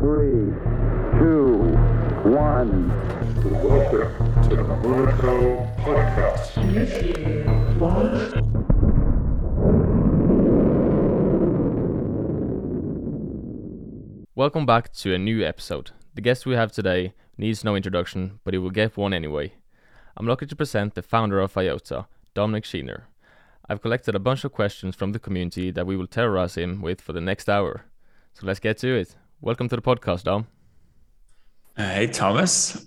[0.00, 0.52] three,
[1.18, 1.56] two,
[2.28, 2.88] one.
[3.62, 6.52] Welcome to the Monaco Podcast.
[14.34, 15.92] Welcome back to a new episode.
[16.14, 19.54] The guest we have today needs no introduction, but he will get one anyway.
[20.16, 23.08] I'm lucky to present the founder of IOTA, Dominik Schiener.
[23.66, 27.00] I've collected a bunch of questions from the community that we will terrorize him with
[27.00, 27.86] for the next hour.
[28.34, 29.16] So let's get to it.
[29.46, 30.48] Welcome to the podcast, Dom.
[31.76, 32.84] Uh, hey, Thomas.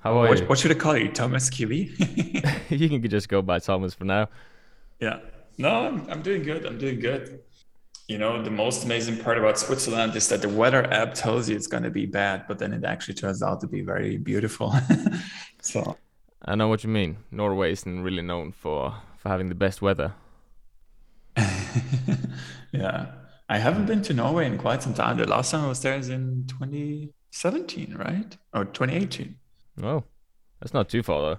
[0.00, 0.46] How are What, you?
[0.46, 1.12] what should I call you?
[1.12, 1.92] Thomas Kiwi?
[2.70, 4.30] you can just go by Thomas for now.
[5.00, 5.18] yeah.
[5.58, 6.64] No, I'm, I'm doing good.
[6.64, 7.40] I'm doing good.
[8.08, 11.54] You know, the most amazing part about Switzerland is that the weather app tells you
[11.54, 14.72] it's going to be bad, but then it actually turns out to be very beautiful.
[15.60, 15.98] so,
[16.42, 17.18] I know what you mean.
[17.30, 20.14] Norway isn't really known for, for having the best weather.
[22.72, 23.08] yeah.
[23.48, 25.16] I haven't been to Norway in quite some time.
[25.16, 28.36] The last time I was there is in 2017, right?
[28.52, 29.36] Or 2018.
[29.82, 30.04] Oh,
[30.60, 31.38] that's not too far though.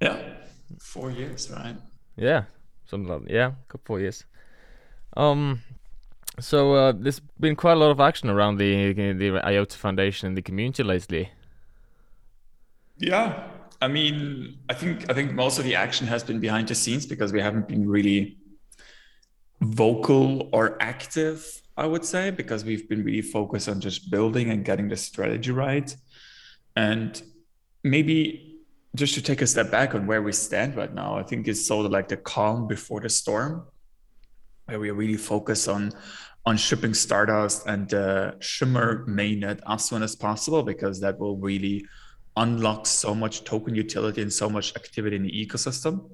[0.00, 0.34] Yeah.
[0.78, 1.76] Four years, right?
[2.16, 2.44] Yeah,
[2.84, 4.24] something like yeah, a couple four years.
[5.16, 5.62] Um,
[6.40, 10.36] so uh, there's been quite a lot of action around the the IOTA Foundation and
[10.36, 11.30] the community lately.
[12.98, 13.48] Yeah,
[13.80, 17.06] I mean, I think I think most of the action has been behind the scenes
[17.06, 18.36] because we haven't been really
[19.60, 24.64] vocal or active, I would say, because we've been really focused on just building and
[24.64, 25.94] getting the strategy right.
[26.76, 27.20] And
[27.82, 28.60] maybe
[28.94, 31.66] just to take a step back on where we stand right now, I think it's
[31.66, 33.66] sort of like the calm before the storm,
[34.66, 35.92] where we are really focus on
[36.46, 41.84] on shipping Stardust and uh, Shimmer mainnet as soon as possible because that will really
[42.38, 46.08] unlock so much token utility and so much activity in the ecosystem.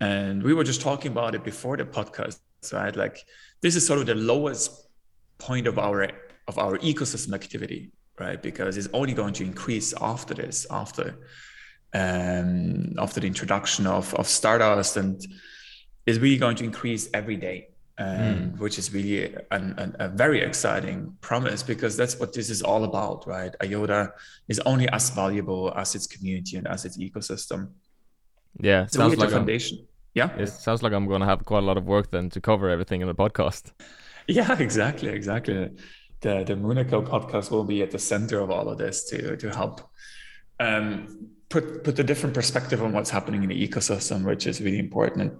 [0.00, 2.38] And we were just talking about it before the podcast,
[2.72, 2.94] right?
[2.94, 3.24] Like
[3.62, 4.88] this is sort of the lowest
[5.38, 6.08] point of our
[6.46, 8.42] of our ecosystem activity, right?
[8.42, 11.18] Because it's only going to increase after this, after
[11.94, 15.26] um, after the introduction of of Stardust, and
[16.06, 17.68] is really going to increase every day.
[18.00, 22.62] Um, Which is really an, an, a very exciting promise because that's what this is
[22.62, 23.52] all about, right?
[23.60, 24.12] IOTA
[24.46, 27.70] is only as valuable as its community and as its ecosystem.
[28.60, 29.87] Yeah, So sounds like I'm, foundation.
[30.18, 30.30] Yeah.
[30.36, 33.00] it sounds like I'm gonna have quite a lot of work then to cover everything
[33.00, 33.72] in the podcast.
[34.30, 35.70] Yeah, exactly, exactly.
[36.20, 39.48] The the Monaco podcast will be at the center of all of this to to
[39.60, 39.76] help
[40.60, 40.88] um,
[41.48, 45.18] put put a different perspective on what's happening in the ecosystem, which is really important.
[45.22, 45.32] And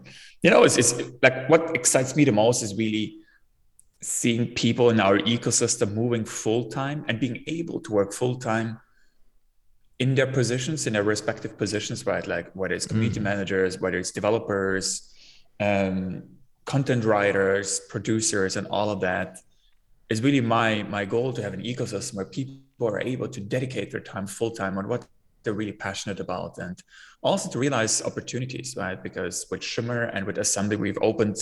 [0.42, 3.18] you know, it's, it's like what excites me the most is really
[4.00, 8.80] seeing people in our ecosystem moving full time and being able to work full time
[9.98, 12.26] in their positions, in their respective positions, right?
[12.26, 15.12] Like whether it's community managers, whether it's developers,
[15.60, 16.22] um,
[16.64, 19.38] content writers, producers, and all of that
[20.08, 23.90] is really my my goal to have an ecosystem where people are able to dedicate
[23.90, 25.06] their time full time on what
[25.42, 26.82] they're really passionate about and
[27.22, 31.36] also to realize opportunities right because with shimmer and with assembly we've opened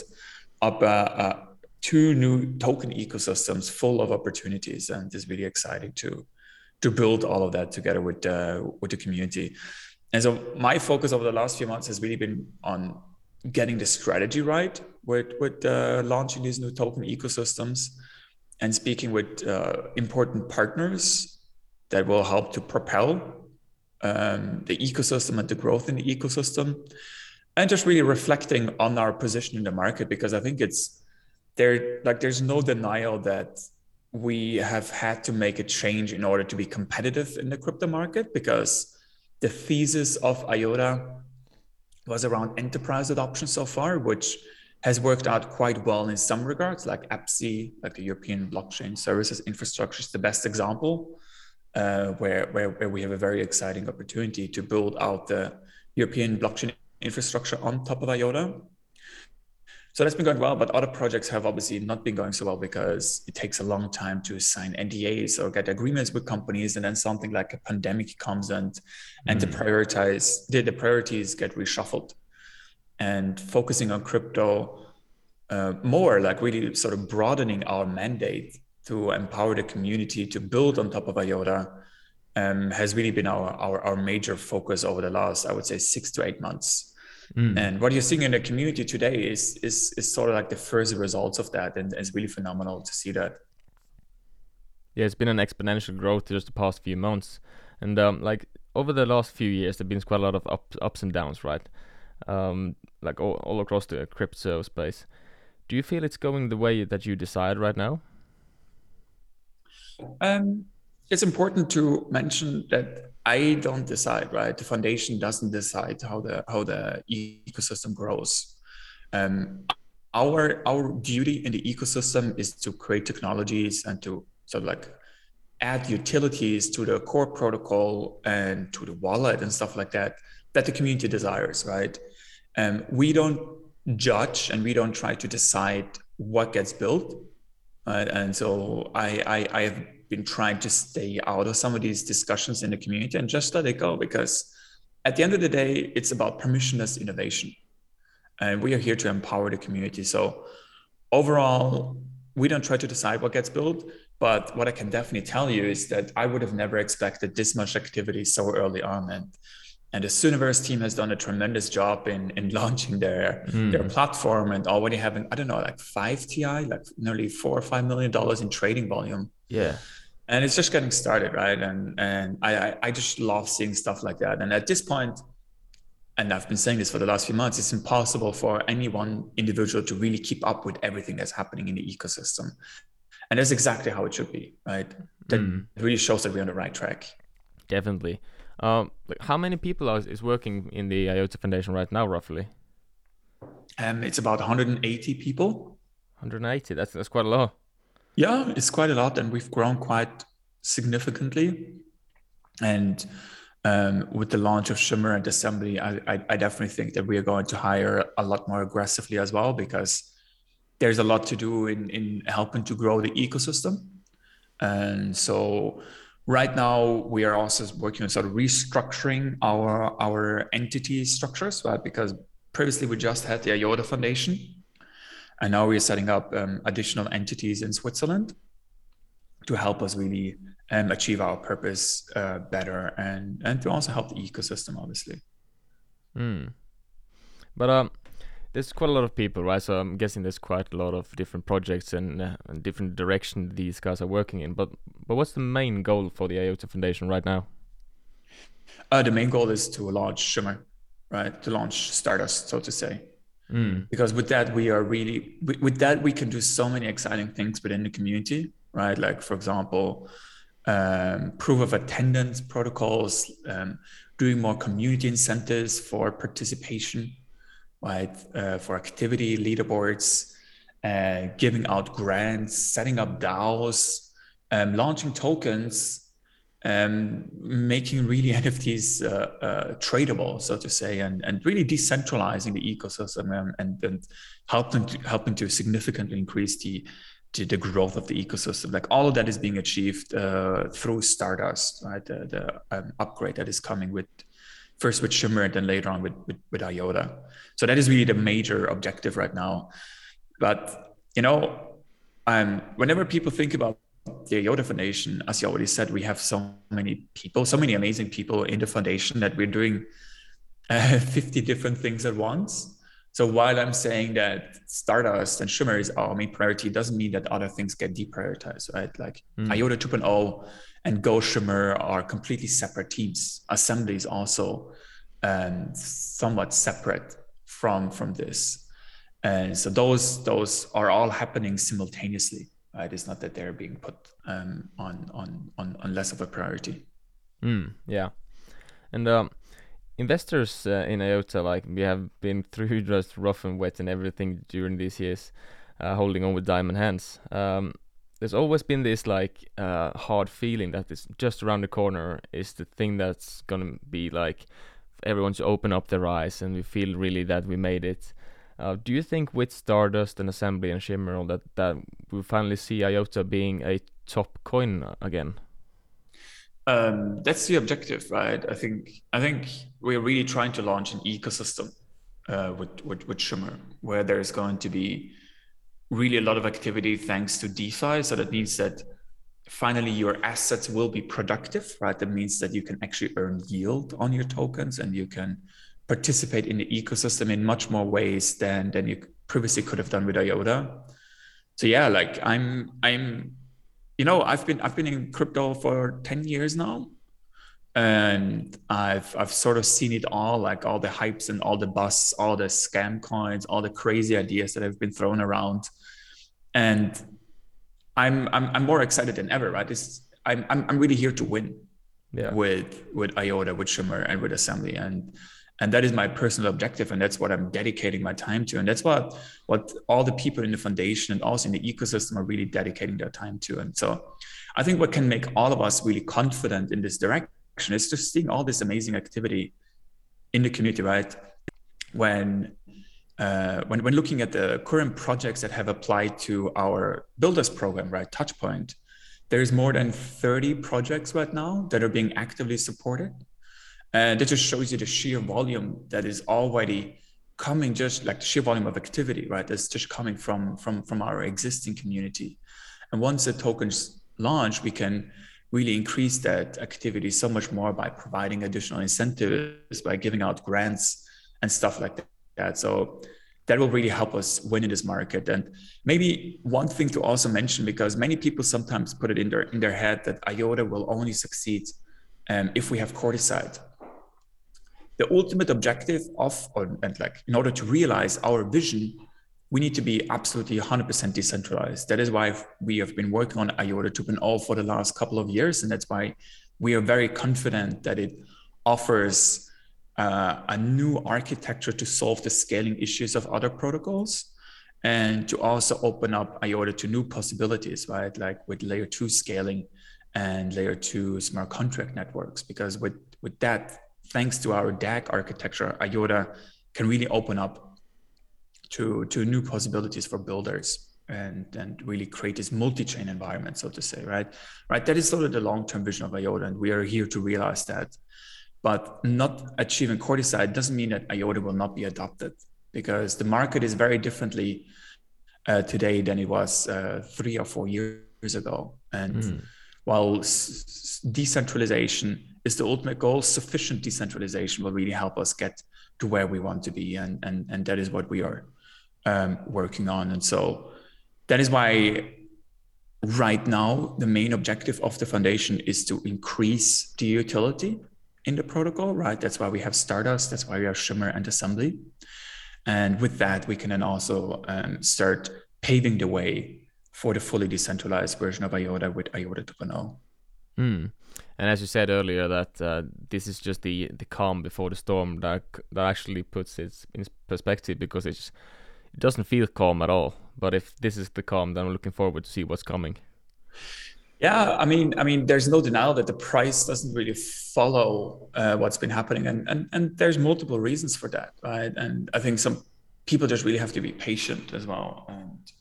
[0.62, 1.44] up uh, uh,
[1.80, 6.26] two new token ecosystems full of opportunities and it's really exciting to
[6.82, 9.56] to build all of that together with uh, with the community.
[10.12, 13.00] And so my focus over the last few months has really been on
[13.52, 17.90] getting the strategy right with with uh, launching these new token ecosystems
[18.60, 21.38] and speaking with uh, important partners
[21.90, 23.08] that will help to propel
[24.02, 26.74] um, the ecosystem and the growth in the ecosystem
[27.56, 31.02] and just really reflecting on our position in the market because i think it's
[31.56, 33.58] there like there's no denial that
[34.22, 37.86] we have had to make a change in order to be competitive in the crypto
[37.86, 38.96] market because
[39.40, 40.90] the thesis of iota
[42.06, 44.38] was around enterprise adoption so far which
[44.82, 49.40] has worked out quite well in some regards like EBSI, like the European Blockchain Services
[49.40, 51.18] Infrastructure is the best example
[51.74, 55.52] uh, where, where, where we have a very exciting opportunity to build out the
[55.96, 58.54] European blockchain infrastructure on top of IOTA.
[59.96, 62.58] So that's been going well, but other projects have obviously not been going so well
[62.58, 66.84] because it takes a long time to sign NDAs or get agreements with companies, and
[66.84, 68.78] then something like a pandemic comes and
[69.26, 72.12] and the prioritize the, the priorities get reshuffled,
[72.98, 74.84] and focusing on crypto
[75.48, 80.78] uh, more, like really sort of broadening our mandate to empower the community to build
[80.78, 81.72] on top of IOTA
[82.36, 85.78] um, has really been our, our, our major focus over the last, I would say,
[85.78, 86.92] six to eight months.
[87.58, 90.56] And what you're seeing in the community today is, is, is sort of like the
[90.56, 91.76] first results of that.
[91.76, 93.38] And it's really phenomenal to see that.
[94.94, 97.38] Yeah, it's been an exponential growth just the past few months,
[97.82, 100.76] and um, like over the last few years, there've been quite a lot of ups,
[100.80, 101.68] ups and downs, right?
[102.26, 105.06] Um, like all, all across the crypto space.
[105.68, 108.00] Do you feel it's going the way that you decide right now?
[110.20, 110.66] Um,
[111.10, 114.56] it's important to mention that I don't decide, right?
[114.56, 118.56] The foundation doesn't decide how the how the ecosystem grows.
[119.12, 119.64] Um,
[120.14, 124.88] our our duty in the ecosystem is to create technologies and to sort of like
[125.60, 130.16] add utilities to the core protocol and to the wallet and stuff like that
[130.52, 131.98] that the community desires, right?
[132.56, 133.40] Um, we don't
[133.96, 135.86] judge and we don't try to decide
[136.16, 137.14] what gets built.
[137.86, 138.08] Right?
[138.08, 142.02] And so I, I, I have been trying to stay out of some of these
[142.04, 144.52] discussions in the community and just let it go because
[145.04, 147.54] at the end of the day, it's about permissionless innovation.
[148.40, 150.02] And we are here to empower the community.
[150.02, 150.44] So
[151.12, 151.96] overall,
[152.34, 153.88] we don't try to decide what gets built.
[154.18, 157.54] But what I can definitely tell you is that I would have never expected this
[157.54, 159.10] much activity so early on.
[159.10, 159.26] And
[159.92, 163.70] and the Soonaverse team has done a tremendous job in in launching their mm.
[163.72, 167.62] their platform and already having I don't know like five TI like nearly four or
[167.62, 169.30] five million dollars in trading volume.
[169.48, 169.76] Yeah,
[170.28, 171.60] and it's just getting started, right?
[171.60, 174.42] And and I, I I just love seeing stuff like that.
[174.42, 175.20] And at this point,
[176.18, 179.30] and I've been saying this for the last few months, it's impossible for any one
[179.36, 182.50] individual to really keep up with everything that's happening in the ecosystem.
[183.30, 184.88] And that's exactly how it should be, right?
[185.28, 185.66] That mm.
[185.76, 187.06] really shows that we're on the right track.
[187.68, 188.20] Definitely.
[188.60, 192.48] Um, like how many people are, is working in the IOTA Foundation right now, roughly?
[193.78, 195.78] Um, it's about 180 people.
[196.20, 196.74] 180.
[196.74, 197.54] That's that's quite a lot.
[198.16, 200.24] Yeah, it's quite a lot, and we've grown quite
[200.62, 201.74] significantly.
[202.62, 203.04] And
[203.64, 207.18] um, with the launch of Shimmer and Assembly, I, I, I definitely think that we
[207.18, 210.14] are going to hire a lot more aggressively as well because
[210.78, 213.86] there's a lot to do in in helping to grow the ecosystem.
[214.60, 215.82] And so
[216.26, 221.82] right now we are also working on sort of restructuring our our entity structures right
[221.82, 222.14] because
[222.52, 224.38] previously we just had the iota foundation
[225.40, 228.34] and now we're setting up um, additional entities in switzerland
[229.46, 230.36] to help us really
[230.70, 235.20] um, achieve our purpose uh, better and and to also help the ecosystem obviously
[236.16, 236.52] mm.
[237.56, 237.90] but um
[238.56, 239.62] there's quite a lot of people, right?
[239.62, 243.50] So I'm guessing there's quite a lot of different projects and, uh, and different direction
[243.54, 244.54] these guys are working in.
[244.54, 244.70] But
[245.06, 247.48] but what's the main goal for the IOTA Foundation right now?
[248.90, 250.64] Uh, the main goal is to launch Shimmer,
[251.10, 251.42] right?
[251.42, 253.02] To launch Stardust, so to say.
[253.50, 253.88] Mm.
[253.90, 257.62] Because with that, we are really with, that we can do so many exciting things
[257.62, 258.98] within the community, right?
[258.98, 260.08] Like for example,
[260.66, 263.78] um, proof of attendance protocols, um,
[264.18, 267.12] doing more community incentives for participation
[267.82, 268.16] right?
[268.34, 270.32] Uh, for activity leaderboards,
[270.84, 274.10] uh, giving out grants, setting up DAOs,
[274.50, 276.05] um, launching tokens,
[276.66, 282.60] um, making really NFTs uh, uh, tradable, so to say, and, and really decentralizing the
[282.60, 284.06] ecosystem and, and, and
[284.48, 286.84] helping to, helping to significantly increase the
[287.34, 288.72] the growth of the ecosystem.
[288.72, 292.02] Like all of that is being achieved uh, through Stardust, right?
[292.02, 292.24] The,
[292.70, 294.06] the um, upgrade that is coming with
[294.78, 297.10] first with Shimmer and then later on with, with, with IOTA.
[297.56, 299.68] So that is really the major objective right now.
[300.40, 301.76] But, you know,
[302.26, 303.78] um, whenever people think about
[304.28, 308.10] the IOTA Foundation, as you already said, we have so many people, so many amazing
[308.10, 309.84] people in the foundation that we're doing
[310.70, 312.76] uh, 50 different things at once.
[313.12, 317.26] So while I'm saying that Stardust and Shimmer is our main priority, doesn't mean that
[317.28, 318.90] other things get deprioritized, right?
[318.98, 319.50] Like mm.
[319.50, 320.48] IOTA 2.0
[320.84, 323.40] and GoShimmer are completely separate teams.
[323.48, 324.72] Assembly is also
[325.22, 328.66] um, somewhat separate from from this,
[329.22, 332.50] and so those those are all happening simultaneously.
[332.76, 332.92] Right?
[332.92, 333.94] It's not that they're being put
[334.26, 336.86] um, on, on on on less of a priority.
[337.42, 338.10] Mm, yeah,
[338.92, 339.30] and um,
[339.98, 344.44] investors uh, in IOTA, like we have been through just rough and wet and everything
[344.48, 345.32] during these years,
[345.80, 347.18] uh, holding on with diamond hands.
[347.30, 347.72] Um,
[348.18, 352.54] there's always been this like uh, hard feeling that is just around the corner is
[352.54, 354.46] the thing that's gonna be like
[355.02, 358.14] everyone to open up their eyes and we feel really that we made it.
[358.58, 361.76] Uh, do you think with Stardust and Assembly and Shimmer that that
[362.10, 365.34] we finally see IOTA being a top coin again?
[366.66, 368.44] Um, that's the objective, right?
[368.48, 369.48] I think I think
[369.80, 371.70] we're really trying to launch an ecosystem
[372.28, 375.12] uh, with, with with Shimmer where there's going to be
[375.90, 378.02] really a lot of activity thanks to DeFi.
[378.02, 378.82] So that means that
[379.48, 381.98] finally your assets will be productive, right?
[381.98, 385.38] That means that you can actually earn yield on your tokens and you can
[385.88, 390.06] participate in the ecosystem in much more ways than than you previously could have done
[390.06, 390.68] with IOTA.
[391.56, 393.36] So yeah, like I'm I'm
[393.98, 396.90] you know, I've been I've been in crypto for 10 years now.
[397.74, 401.66] And I've I've sort of seen it all, like all the hypes and all the
[401.66, 405.68] busts, all the scam coins, all the crazy ideas that have been thrown around.
[406.54, 406.98] And
[407.96, 409.68] I'm, I'm I'm more excited than ever, right?
[409.68, 411.60] This I'm I'm I'm really here to win
[412.12, 412.32] Yeah.
[412.32, 415.14] with with IOTA, with Shimmer, and with Assembly, and
[415.60, 418.68] and that is my personal objective, and that's what I'm dedicating my time to, and
[418.68, 422.24] that's what what all the people in the foundation and also in the ecosystem are
[422.24, 424.04] really dedicating their time to, and so
[424.56, 427.28] I think what can make all of us really confident in this direction
[427.70, 429.52] is just seeing all this amazing activity
[430.32, 431.14] in the community, right?
[431.92, 432.56] When
[433.18, 437.88] uh, when, when looking at the current projects that have applied to our builders program,
[437.88, 438.74] right, Touchpoint,
[439.30, 443.14] there's more than 30 projects right now that are being actively supported.
[443.96, 446.80] And that just shows you the sheer volume that is already
[447.38, 449.46] coming, just like the sheer volume of activity, right?
[449.50, 452.30] That's just coming from from from our existing community.
[452.90, 453.78] And once the tokens
[454.18, 454.94] launch, we can
[455.56, 460.84] really increase that activity so much more by providing additional incentives, by giving out grants
[461.40, 461.94] and stuff like
[462.36, 462.58] that.
[462.58, 463.00] So
[463.46, 465.24] that will really help us win in this market.
[465.34, 465.42] And
[465.90, 469.58] maybe one thing to also mention, because many people sometimes put it in their in
[469.64, 471.64] their head that IOTA will only succeed
[472.28, 473.56] um, if we have Coordicide.
[474.98, 478.98] The ultimate objective of, or, and like in order to realize our vision,
[479.50, 481.88] we need to be absolutely 100% decentralized.
[481.88, 485.28] That is why we have been working on IOTA 2.0 for the last couple of
[485.28, 486.14] years, and that's why
[486.58, 488.18] we are very confident that it
[488.64, 489.50] offers
[489.98, 494.32] uh, a new architecture to solve the scaling issues of other protocols
[494.84, 498.16] and to also open up IOTA to new possibilities, right?
[498.18, 499.66] Like with layer two scaling
[500.14, 502.42] and layer two smart contract networks.
[502.42, 503.78] Because with, with that,
[504.12, 506.28] thanks to our DAG architecture, IOTA
[506.74, 507.78] can really open up
[508.70, 513.80] to, to new possibilities for builders and, and really create this multi-chain environment, so to
[513.80, 514.32] say, right?
[514.68, 514.84] Right.
[514.84, 517.64] That is sort of the long-term vision of IOTA, and we are here to realize
[517.66, 517.96] that.
[518.62, 522.32] But not achieving Coordicide doesn't mean that IOTA will not be adopted
[522.72, 524.66] because the market is very differently
[525.46, 528.74] uh, today than it was uh, three or four years ago.
[528.92, 529.44] And mm.
[529.84, 535.62] while s- decentralization is the ultimate goal, sufficient decentralization will really help us get
[535.98, 536.96] to where we want to be.
[536.96, 538.46] And, and, and that is what we are
[539.04, 540.12] um, working on.
[540.12, 540.70] And so
[541.26, 542.14] that is why
[543.02, 547.80] right now the main objective of the foundation is to increase the utility
[548.24, 549.20] in the protocol, right?
[549.20, 551.78] That's why we have Stardust, that's why we have Shimmer and Assembly.
[552.66, 555.30] And with that, we can then also um, start
[555.62, 556.60] paving the way
[556.92, 559.96] for the fully decentralized version of IOTA with IOTA 2.0.
[560.58, 560.90] Mm.
[561.38, 564.76] And as you said earlier, that uh, this is just the the calm before the
[564.76, 565.42] storm that
[565.72, 568.32] that actually puts it in perspective because it's
[568.94, 570.14] it doesn't feel calm at all.
[570.38, 572.96] But if this is the calm, then I'm looking forward to see what's coming.
[574.18, 578.56] Yeah, I mean, I mean, there's no denial that the price doesn't really follow uh,
[578.56, 581.72] what's been happening, and and and there's multiple reasons for that, right?
[581.76, 582.64] And I think some
[583.04, 585.52] people just really have to be patient as well, and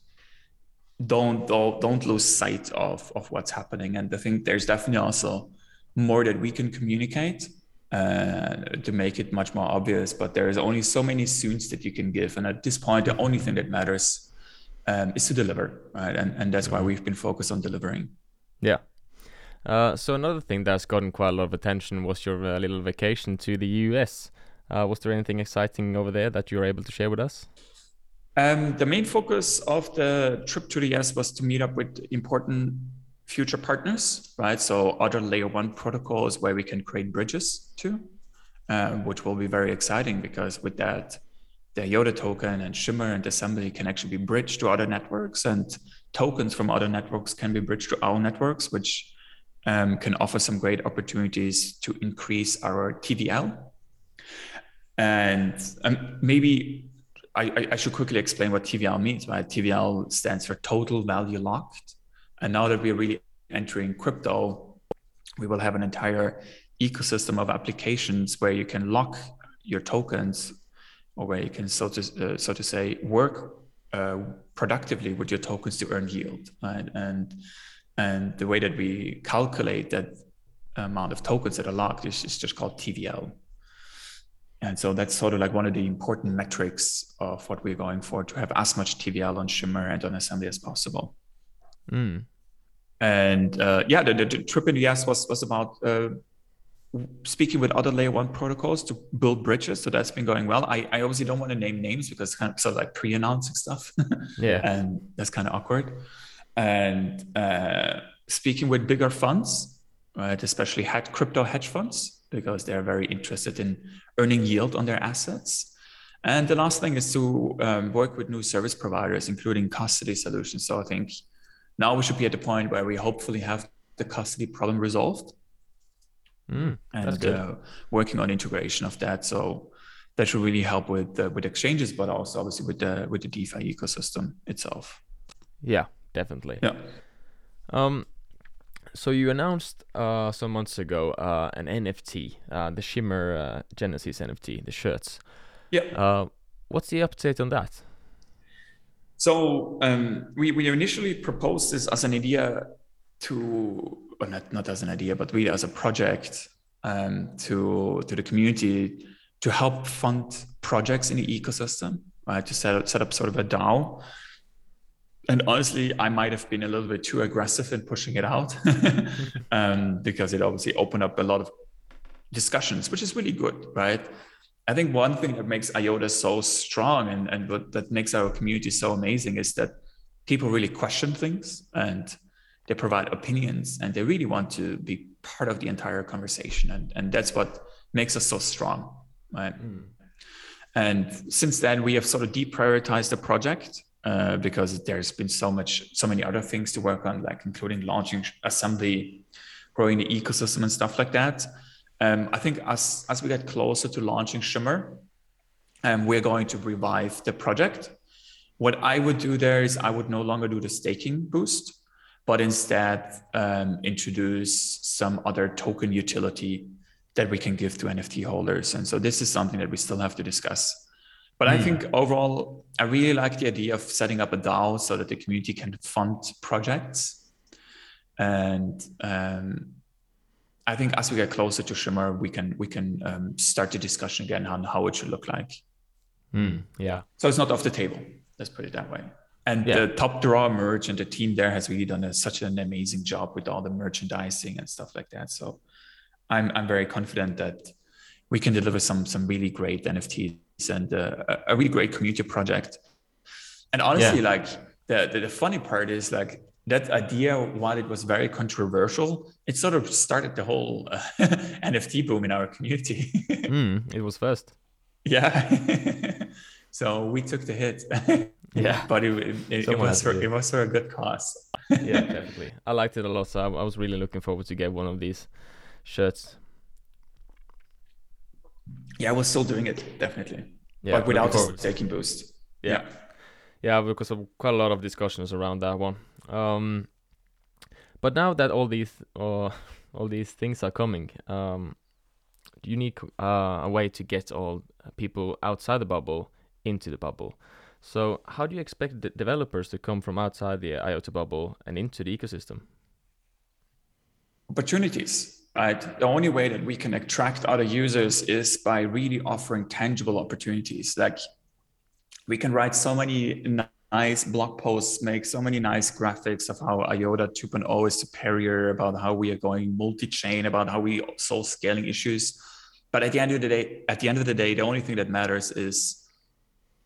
[1.04, 3.96] don't don't, lose sight of of what's happening.
[3.96, 5.50] And I think there's definitely also
[5.94, 7.48] more that we can communicate
[7.92, 10.12] uh, to make it much more obvious.
[10.12, 13.04] But there is only so many soons that you can give, and at this point,
[13.04, 14.30] the only thing that matters
[14.86, 16.16] um, is to deliver, right?
[16.16, 18.08] And and that's why we've been focused on delivering.
[18.60, 18.78] Yeah.
[19.66, 22.80] Uh, so another thing that's gotten quite a lot of attention was your uh, little
[22.80, 24.30] vacation to the US.
[24.70, 27.46] Uh, was there anything exciting over there that you were able to share with us?
[28.36, 32.04] Um, the main focus of the trip to the US was to meet up with
[32.10, 32.74] important
[33.24, 34.60] future partners, right?
[34.60, 37.98] So other layer one protocols where we can create bridges to,
[38.68, 41.18] uh, which will be very exciting because with that,
[41.74, 45.76] the IOTA token and Shimmer and Assembly can actually be bridged to other networks and
[46.12, 49.12] tokens from other networks can be bridged to our networks, which
[49.66, 53.56] um, can offer some great opportunities to increase our TVL.
[54.96, 56.85] And um, maybe
[57.36, 59.46] I, I, should quickly explain what TVL means, right?
[59.46, 61.94] TVL stands for total value locked.
[62.40, 64.74] And now that we're really entering crypto,
[65.38, 66.40] we will have an entire
[66.80, 69.18] ecosystem of applications where you can lock
[69.62, 70.52] your tokens
[71.14, 72.00] or where you can, so to,
[72.34, 73.58] uh, so to say, work
[73.92, 74.18] uh,
[74.54, 76.88] productively with your tokens to earn yield, right?
[76.94, 77.34] And
[77.98, 80.08] and the way that we calculate that
[80.76, 83.32] amount of tokens that are locked is, is just called TVL.
[84.62, 88.00] And so that's sort of like one of the important metrics of what we're going
[88.00, 91.14] for to have as much TVL on Shimmer and on Assembly as possible.
[91.92, 92.24] Mm.
[93.00, 96.08] And uh, yeah, the, the, the, trip in the US was was about uh,
[97.24, 99.82] speaking with other layer one protocols to build bridges.
[99.82, 100.64] So that's been going well.
[100.64, 102.94] I, I obviously don't want to name names because it's kind of sort of like
[102.94, 103.92] pre-announcing stuff.
[104.38, 104.60] yeah.
[104.64, 106.00] and that's kind of awkward.
[106.56, 109.78] And uh, speaking with bigger funds,
[110.16, 113.76] right, especially crypto hedge funds, because they're very interested in
[114.18, 115.72] earning yield on their assets.
[116.24, 120.66] And the last thing is to um, work with new service providers, including custody solutions.
[120.66, 121.12] So I think
[121.78, 125.32] now we should be at the point where we hopefully have the custody problem resolved
[126.50, 127.54] Mm, and uh,
[127.90, 129.24] working on integration of that.
[129.24, 129.72] So
[130.16, 133.28] that should really help with uh, with exchanges, but also obviously with the with the
[133.28, 135.02] DeFi ecosystem itself.
[135.62, 136.58] yeah, definitely.
[136.62, 136.74] Yeah.
[137.72, 138.06] Um,
[138.96, 144.20] so you announced uh, some months ago uh, an NFT, uh, the Shimmer uh, Genesis
[144.20, 145.20] NFT, the shirts.
[145.70, 145.82] Yeah.
[145.94, 146.26] Uh,
[146.68, 147.82] what's the update on that?
[149.18, 152.66] So um, we we initially proposed this as an idea
[153.20, 156.48] to, or not not as an idea, but really as a project
[156.84, 159.06] um, to to the community
[159.40, 162.44] to help fund projects in the ecosystem, right?
[162.44, 164.02] To set up set up sort of a DAO.
[165.28, 168.56] And honestly, I might have been a little bit too aggressive in pushing it out
[169.52, 171.50] um, because it obviously opened up a lot of
[172.32, 174.04] discussions, which is really good, right?
[174.68, 178.30] I think one thing that makes IOTA so strong and, and what that makes our
[178.30, 179.70] community so amazing is that
[180.26, 182.16] people really question things and
[182.66, 186.70] they provide opinions and they really want to be part of the entire conversation.
[186.72, 188.92] And, and that's what makes us so strong,
[189.32, 189.54] right?
[190.74, 195.50] And since then, we have sort of deprioritized the project uh, because there's been so
[195.50, 199.24] much, so many other things to work on, like including launching assembly,
[199.74, 201.44] growing the ecosystem and stuff like that.
[202.00, 204.96] Um, I think as as we get closer to launching Shimmer,
[205.82, 207.90] um, we're going to revive the project.
[208.58, 211.74] What I would do there is I would no longer do the staking boost,
[212.26, 216.68] but instead um, introduce some other token utility
[217.16, 218.74] that we can give to NFT holders.
[218.74, 220.85] And so this is something that we still have to discuss.
[221.38, 224.96] But I think overall, I really like the idea of setting up a DAO so
[224.96, 227.30] that the community can fund projects.
[228.18, 229.74] And um,
[230.66, 233.78] I think as we get closer to Shimmer, we can we can um, start the
[233.78, 235.52] discussion again on how it should look like.
[236.34, 237.02] Mm, yeah.
[237.18, 238.00] So it's not off the table.
[238.38, 239.02] Let's put it that way.
[239.44, 239.80] And Yeah.
[239.80, 243.04] the top draw merch and the team there has really done a, such an amazing
[243.04, 245.30] job with all the merchandising and stuff like that.
[245.30, 245.60] So
[246.30, 247.72] I'm I'm very confident that
[248.30, 250.36] we can deliver some some really great NFTs
[250.70, 252.78] and uh, a- a really great community project.
[253.72, 254.30] And honestly, Yeah.
[254.30, 254.46] like
[254.88, 259.56] the, the the funny part is like that idea, while it was very controversial, it
[259.56, 260.98] sort of started the whole uh,
[261.62, 263.10] NFT boom in our community.
[263.46, 264.54] Mm, it was first.
[265.04, 265.30] yeah.
[266.70, 267.84] so we took the hit.
[268.54, 268.84] Yeah.
[268.88, 269.12] but it,
[269.50, 270.24] it, it was for, it.
[270.24, 271.36] it was for a good cause.
[271.70, 272.52] Yeah, definitely.
[272.66, 274.86] I liked it a lot, so I, I was really looking forward to get one
[274.88, 275.28] of these
[275.84, 276.36] shirts.
[278.98, 280.44] Yeah, we're still doing it definitely,
[280.82, 282.32] Yeah, but without staking boost.
[282.62, 282.84] Yeah.
[283.62, 285.96] Yeah, because of quite a lot of discussions around that one.
[286.28, 286.88] Um,
[288.00, 289.50] but now that all these uh,
[289.92, 291.76] all these things are coming, um,
[292.62, 294.62] you need uh, a way to get all
[294.96, 296.30] people outside the bubble
[296.64, 297.34] into the bubble.
[297.80, 301.78] So, how do you expect the developers to come from outside the IoT bubble and
[301.78, 302.62] into the ecosystem?
[304.50, 309.20] opportunities Uh, right the only way that we can attract other users is by really
[309.22, 310.96] offering tangible opportunities.
[310.98, 311.18] Like
[312.28, 313.44] we can write so many
[313.92, 319.00] nice blog posts make so many nice graphics of how iota 2.0 is superior about
[319.00, 322.38] how we are going multi-chain about how we solve scaling issues.
[322.90, 324.80] But at the end of the day at the end of the day the only
[324.80, 326.04] thing that matters is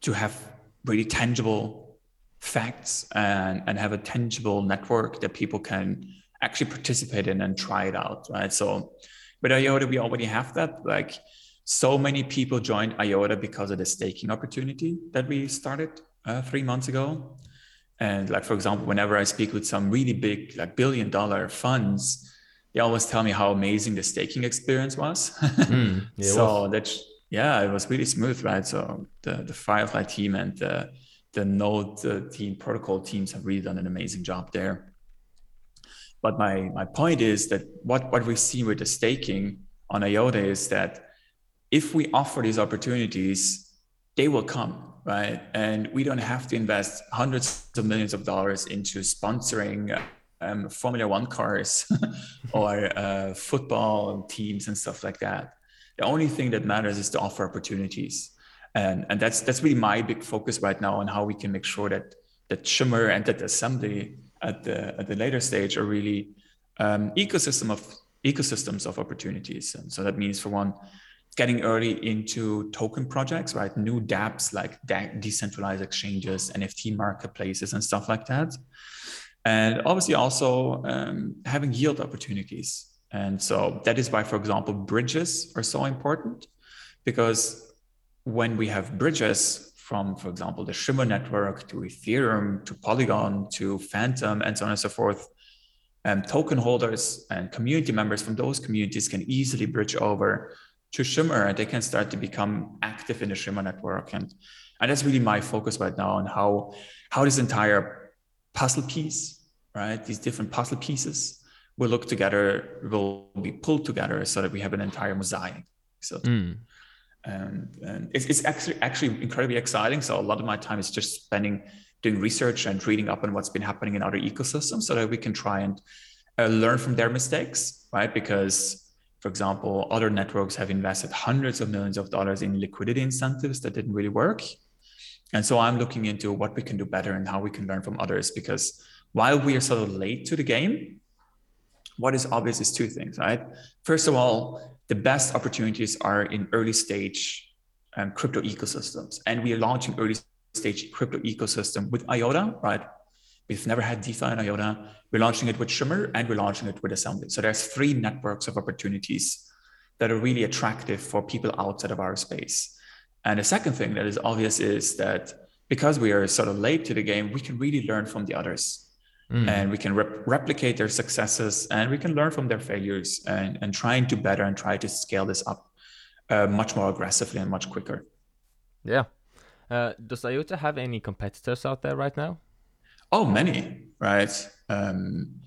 [0.02, 0.34] to have
[0.84, 1.98] really tangible
[2.40, 6.06] facts and, and have a tangible network that people can
[6.42, 8.52] actually participate in and try it out, right?
[8.52, 8.92] So
[9.42, 10.84] with IOTA, we already have that.
[10.84, 11.18] Like
[11.64, 16.62] so many people joined IOTA because of the staking opportunity that we started uh, three
[16.62, 17.36] months ago.
[17.98, 22.26] And like, for example, whenever I speak with some really big, like billion dollar funds,
[22.72, 25.30] they always tell me how amazing the staking experience was.
[25.70, 28.66] Mm, yeah, so that's, yeah, it was really smooth, right?
[28.66, 30.90] So the, the Firefly team and the,
[31.32, 34.89] the Node uh, team, protocol teams have really done an amazing job there.
[36.22, 40.44] But my my point is that what what we see with the staking on IOTA
[40.44, 41.10] is that
[41.70, 43.70] if we offer these opportunities,
[44.16, 45.40] they will come, right?
[45.54, 50.00] And we don't have to invest hundreds of millions of dollars into sponsoring
[50.40, 51.90] um, Formula One cars
[52.52, 55.54] or uh, football teams and stuff like that.
[55.98, 58.30] The only thing that matters is to offer opportunities,
[58.74, 61.64] and and that's that's really my big focus right now on how we can make
[61.64, 62.14] sure that
[62.48, 66.30] that Shimmer and that Assembly at the at the later stage are really
[66.78, 67.80] um, ecosystem of
[68.24, 69.74] ecosystems of opportunities.
[69.74, 70.74] And so that means for one,
[71.36, 73.74] getting early into token projects, right?
[73.76, 78.54] New dApps like de- decentralized exchanges, NFT marketplaces, and stuff like that.
[79.44, 82.86] And obviously also um, having yield opportunities.
[83.12, 86.46] And so that is why, for example, bridges are so important
[87.04, 87.72] because
[88.24, 93.76] when we have bridges from, for example, the Shimmer network to Ethereum to Polygon to
[93.76, 95.26] Fantom and so on and so forth.
[96.04, 100.54] And token holders and community members from those communities can easily bridge over
[100.92, 104.14] to Shimmer and they can start to become active in the Shimmer network.
[104.14, 104.32] And,
[104.80, 106.72] and that's really my focus right now on how,
[107.10, 108.12] how this entire
[108.54, 109.40] puzzle piece,
[109.74, 110.00] right?
[110.04, 111.42] These different puzzle pieces
[111.76, 115.64] will look together, will be pulled together so that we have an entire mosaic.
[115.98, 116.58] So mm
[117.24, 120.00] and, and it's, it's actually actually incredibly exciting.
[120.00, 121.62] So a lot of my time is just spending
[122.02, 125.18] doing research and reading up on what's been happening in other ecosystems, so that we
[125.18, 125.80] can try and
[126.38, 128.14] uh, learn from their mistakes, right?
[128.14, 133.60] Because, for example, other networks have invested hundreds of millions of dollars in liquidity incentives
[133.60, 134.42] that didn't really work.
[135.34, 137.82] And so I'm looking into what we can do better and how we can learn
[137.82, 138.30] from others.
[138.30, 141.00] Because while we are sort of late to the game,
[142.00, 143.42] what is obvious is two things, right?
[143.84, 147.54] First of all, the best opportunities are in early stage
[147.96, 149.20] um, crypto ecosystems.
[149.26, 150.16] And we are launching early
[150.54, 152.82] stage crypto ecosystem with IOTA, right?
[153.48, 154.90] We've never had DeFi in IOTA.
[155.12, 157.28] We're launching it with Shimmer and we're launching it with Assembly.
[157.28, 159.46] So there's three networks of opportunities
[159.98, 162.76] that are really attractive for people outside of our space.
[163.24, 165.32] And the second thing that is obvious is that
[165.68, 168.34] because we are sort of late to the game, we can really learn from the
[168.34, 168.89] others
[169.30, 169.48] mm.
[169.48, 173.58] and we can rep- replicate their successes and we can learn from their failures and,
[173.62, 175.70] and try and do better and try to scale this up
[176.28, 178.06] uh, much more aggressively and much quicker.
[178.84, 179.04] Yeah.
[179.70, 182.38] Uh, does IOTA have any competitors out there right now?
[183.12, 184.50] Oh, many, right?
[184.68, 185.40] Um,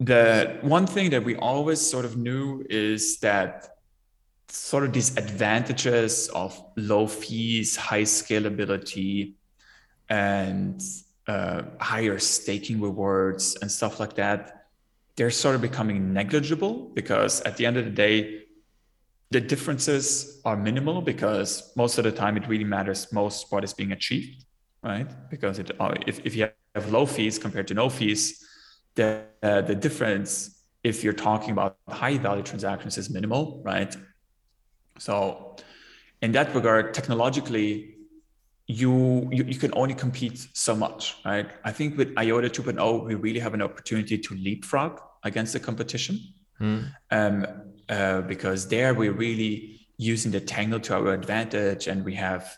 [0.00, 3.68] the one thing that we always sort of knew is that
[4.48, 9.34] sort of these advantages of low fees, high scalability,
[10.08, 10.80] and
[11.26, 14.66] uh, higher staking rewards and stuff like that,
[15.16, 18.42] they're sort of becoming negligible because at the end of the day,
[19.30, 23.72] the differences are minimal because most of the time it really matters most what is
[23.72, 24.44] being achieved,
[24.82, 25.08] right?
[25.30, 28.44] Because it, uh, if, if you have low fees compared to no fees,
[28.94, 33.96] the, uh, the difference, if you're talking about high value transactions, is minimal, right?
[34.98, 35.56] So,
[36.22, 37.93] in that regard, technologically,
[38.66, 41.50] you, you you can only compete so much, right?
[41.64, 46.18] I think with IOTA 2.0, we really have an opportunity to leapfrog against the competition,
[46.60, 46.90] mm.
[47.10, 47.46] um,
[47.90, 52.56] uh, because there we're really using the Tangle to our advantage, and we have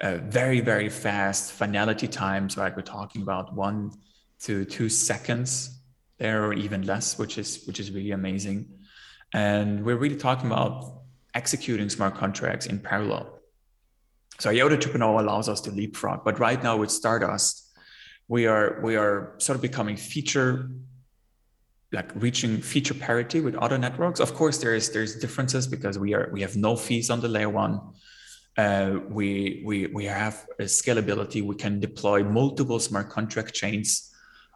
[0.00, 2.74] uh, very very fast finality times, right?
[2.74, 3.92] We're talking about one
[4.40, 5.80] to two seconds
[6.18, 8.68] there, or even less, which is which is really amazing,
[9.32, 11.02] and we're really talking about
[11.34, 13.35] executing smart contracts in parallel
[14.38, 17.66] so IOTA 2.0 allows us to leapfrog, but right now with Stardust,
[18.28, 20.70] we are we are sort of becoming feature
[21.92, 24.20] like reaching feature parity with other networks.
[24.20, 27.48] Of course, there's there's differences because we are we have no fees on the layer
[27.48, 27.80] one.
[28.58, 31.42] Uh, we we we have scalability.
[31.42, 34.12] We can deploy multiple smart contract chains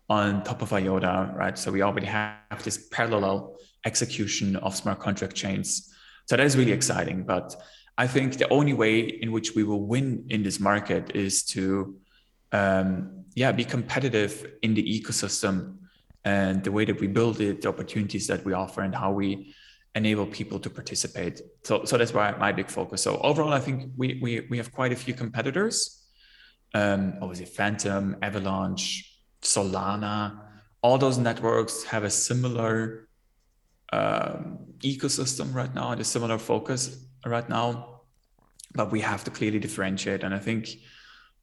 [0.09, 1.57] on top of IOTA, right?
[1.57, 5.95] So we already have this parallel execution of smart contract chains.
[6.27, 7.23] So that is really exciting.
[7.23, 7.55] But
[8.01, 11.97] I think the only way in which we will win in this market is to,
[12.51, 14.33] um, yeah, be competitive
[14.63, 15.77] in the ecosystem
[16.25, 19.55] and the way that we build it, the opportunities that we offer, and how we
[19.95, 21.43] enable people to participate.
[21.63, 23.03] So, so that's why my big focus.
[23.03, 25.77] So overall, I think we we we have quite a few competitors.
[26.73, 28.87] Um, obviously, Fantom, Avalanche,
[29.43, 30.41] Solana,
[30.81, 33.09] all those networks have a similar
[33.93, 34.41] um,
[34.79, 37.90] ecosystem right now and a similar focus right now,
[38.73, 40.23] but we have to clearly differentiate.
[40.23, 40.69] And I think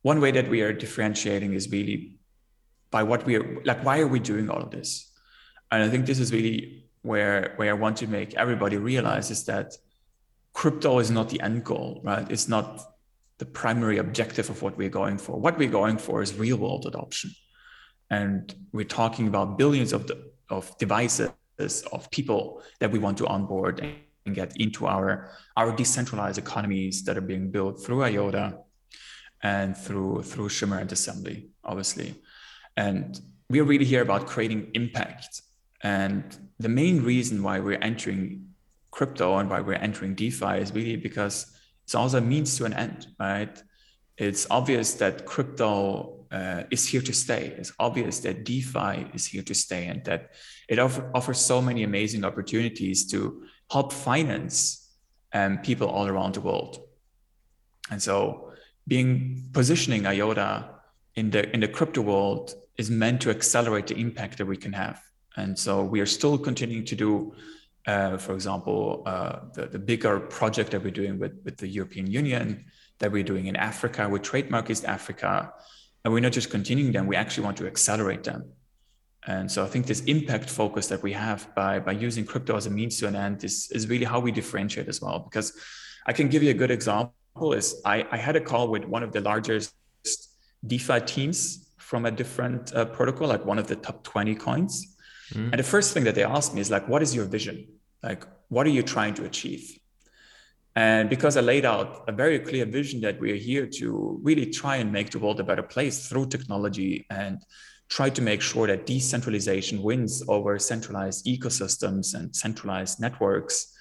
[0.02, 2.14] one way that we are differentiating is really
[2.92, 5.12] by what we are like, why are we doing all of this?
[5.72, 9.46] And I think this is really where where I want to make everybody realize is
[9.46, 9.74] that
[10.54, 12.30] crypto is not the end goal, right?
[12.32, 12.82] It's not
[13.38, 15.40] the primary objective of what we're going for.
[15.40, 17.32] What we're going for is real world adoption.
[18.10, 21.30] And we're talking about billions of, the, of devices,
[21.92, 23.86] of people that we want to onboard
[24.28, 28.60] and get into our our decentralized economies that are being built through IOTA
[29.42, 32.16] and through through Shimmer and Assembly, obviously.
[32.76, 35.42] And we are really here about creating impact.
[35.82, 36.24] And
[36.60, 38.48] the main reason why we're entering
[38.92, 42.74] crypto and why we're entering DeFi is really because it's also a means to an
[42.74, 43.62] end, right?
[44.18, 47.54] It's obvious that crypto uh, is here to stay.
[47.58, 50.32] It's obvious that DeFi is here to stay and that
[50.68, 54.90] it offer, offers so many amazing opportunities to help finance
[55.34, 56.80] um, people all around the world.
[57.92, 58.54] And so
[58.88, 60.70] being positioning IOTA
[61.16, 64.74] in the in the crypto world is meant to accelerate the impact that we can
[64.74, 65.02] have.
[65.36, 67.34] And so we are still continuing to do,
[67.86, 72.08] uh, for example, uh, the, the bigger project that we're doing with, with the European
[72.08, 72.66] Union
[73.00, 75.54] that we're doing in Africa with Trademark East Africa.
[76.04, 78.52] And we're not just continuing them, we actually want to accelerate them.
[79.28, 82.66] And so I think this impact focus that we have by, by using crypto as
[82.66, 85.20] a means to an end is, is really how we differentiate as well.
[85.20, 85.52] Because
[86.06, 87.14] I can give you a good example
[87.54, 89.74] is I, I had a call with one of the largest
[90.66, 94.96] DeFi teams from a different uh, protocol, like one of the top 20 coins.
[95.34, 95.52] Mm.
[95.52, 97.68] And the first thing that they asked me is like, what is your vision?
[98.02, 99.78] Like, what are you trying to achieve?
[100.76, 104.78] And because I laid out a very clear vision that we're here to really try
[104.78, 107.42] and make the world a better place through technology and
[107.90, 113.74] try to make sure that decentralization wins over centralized ecosystems and centralized networks,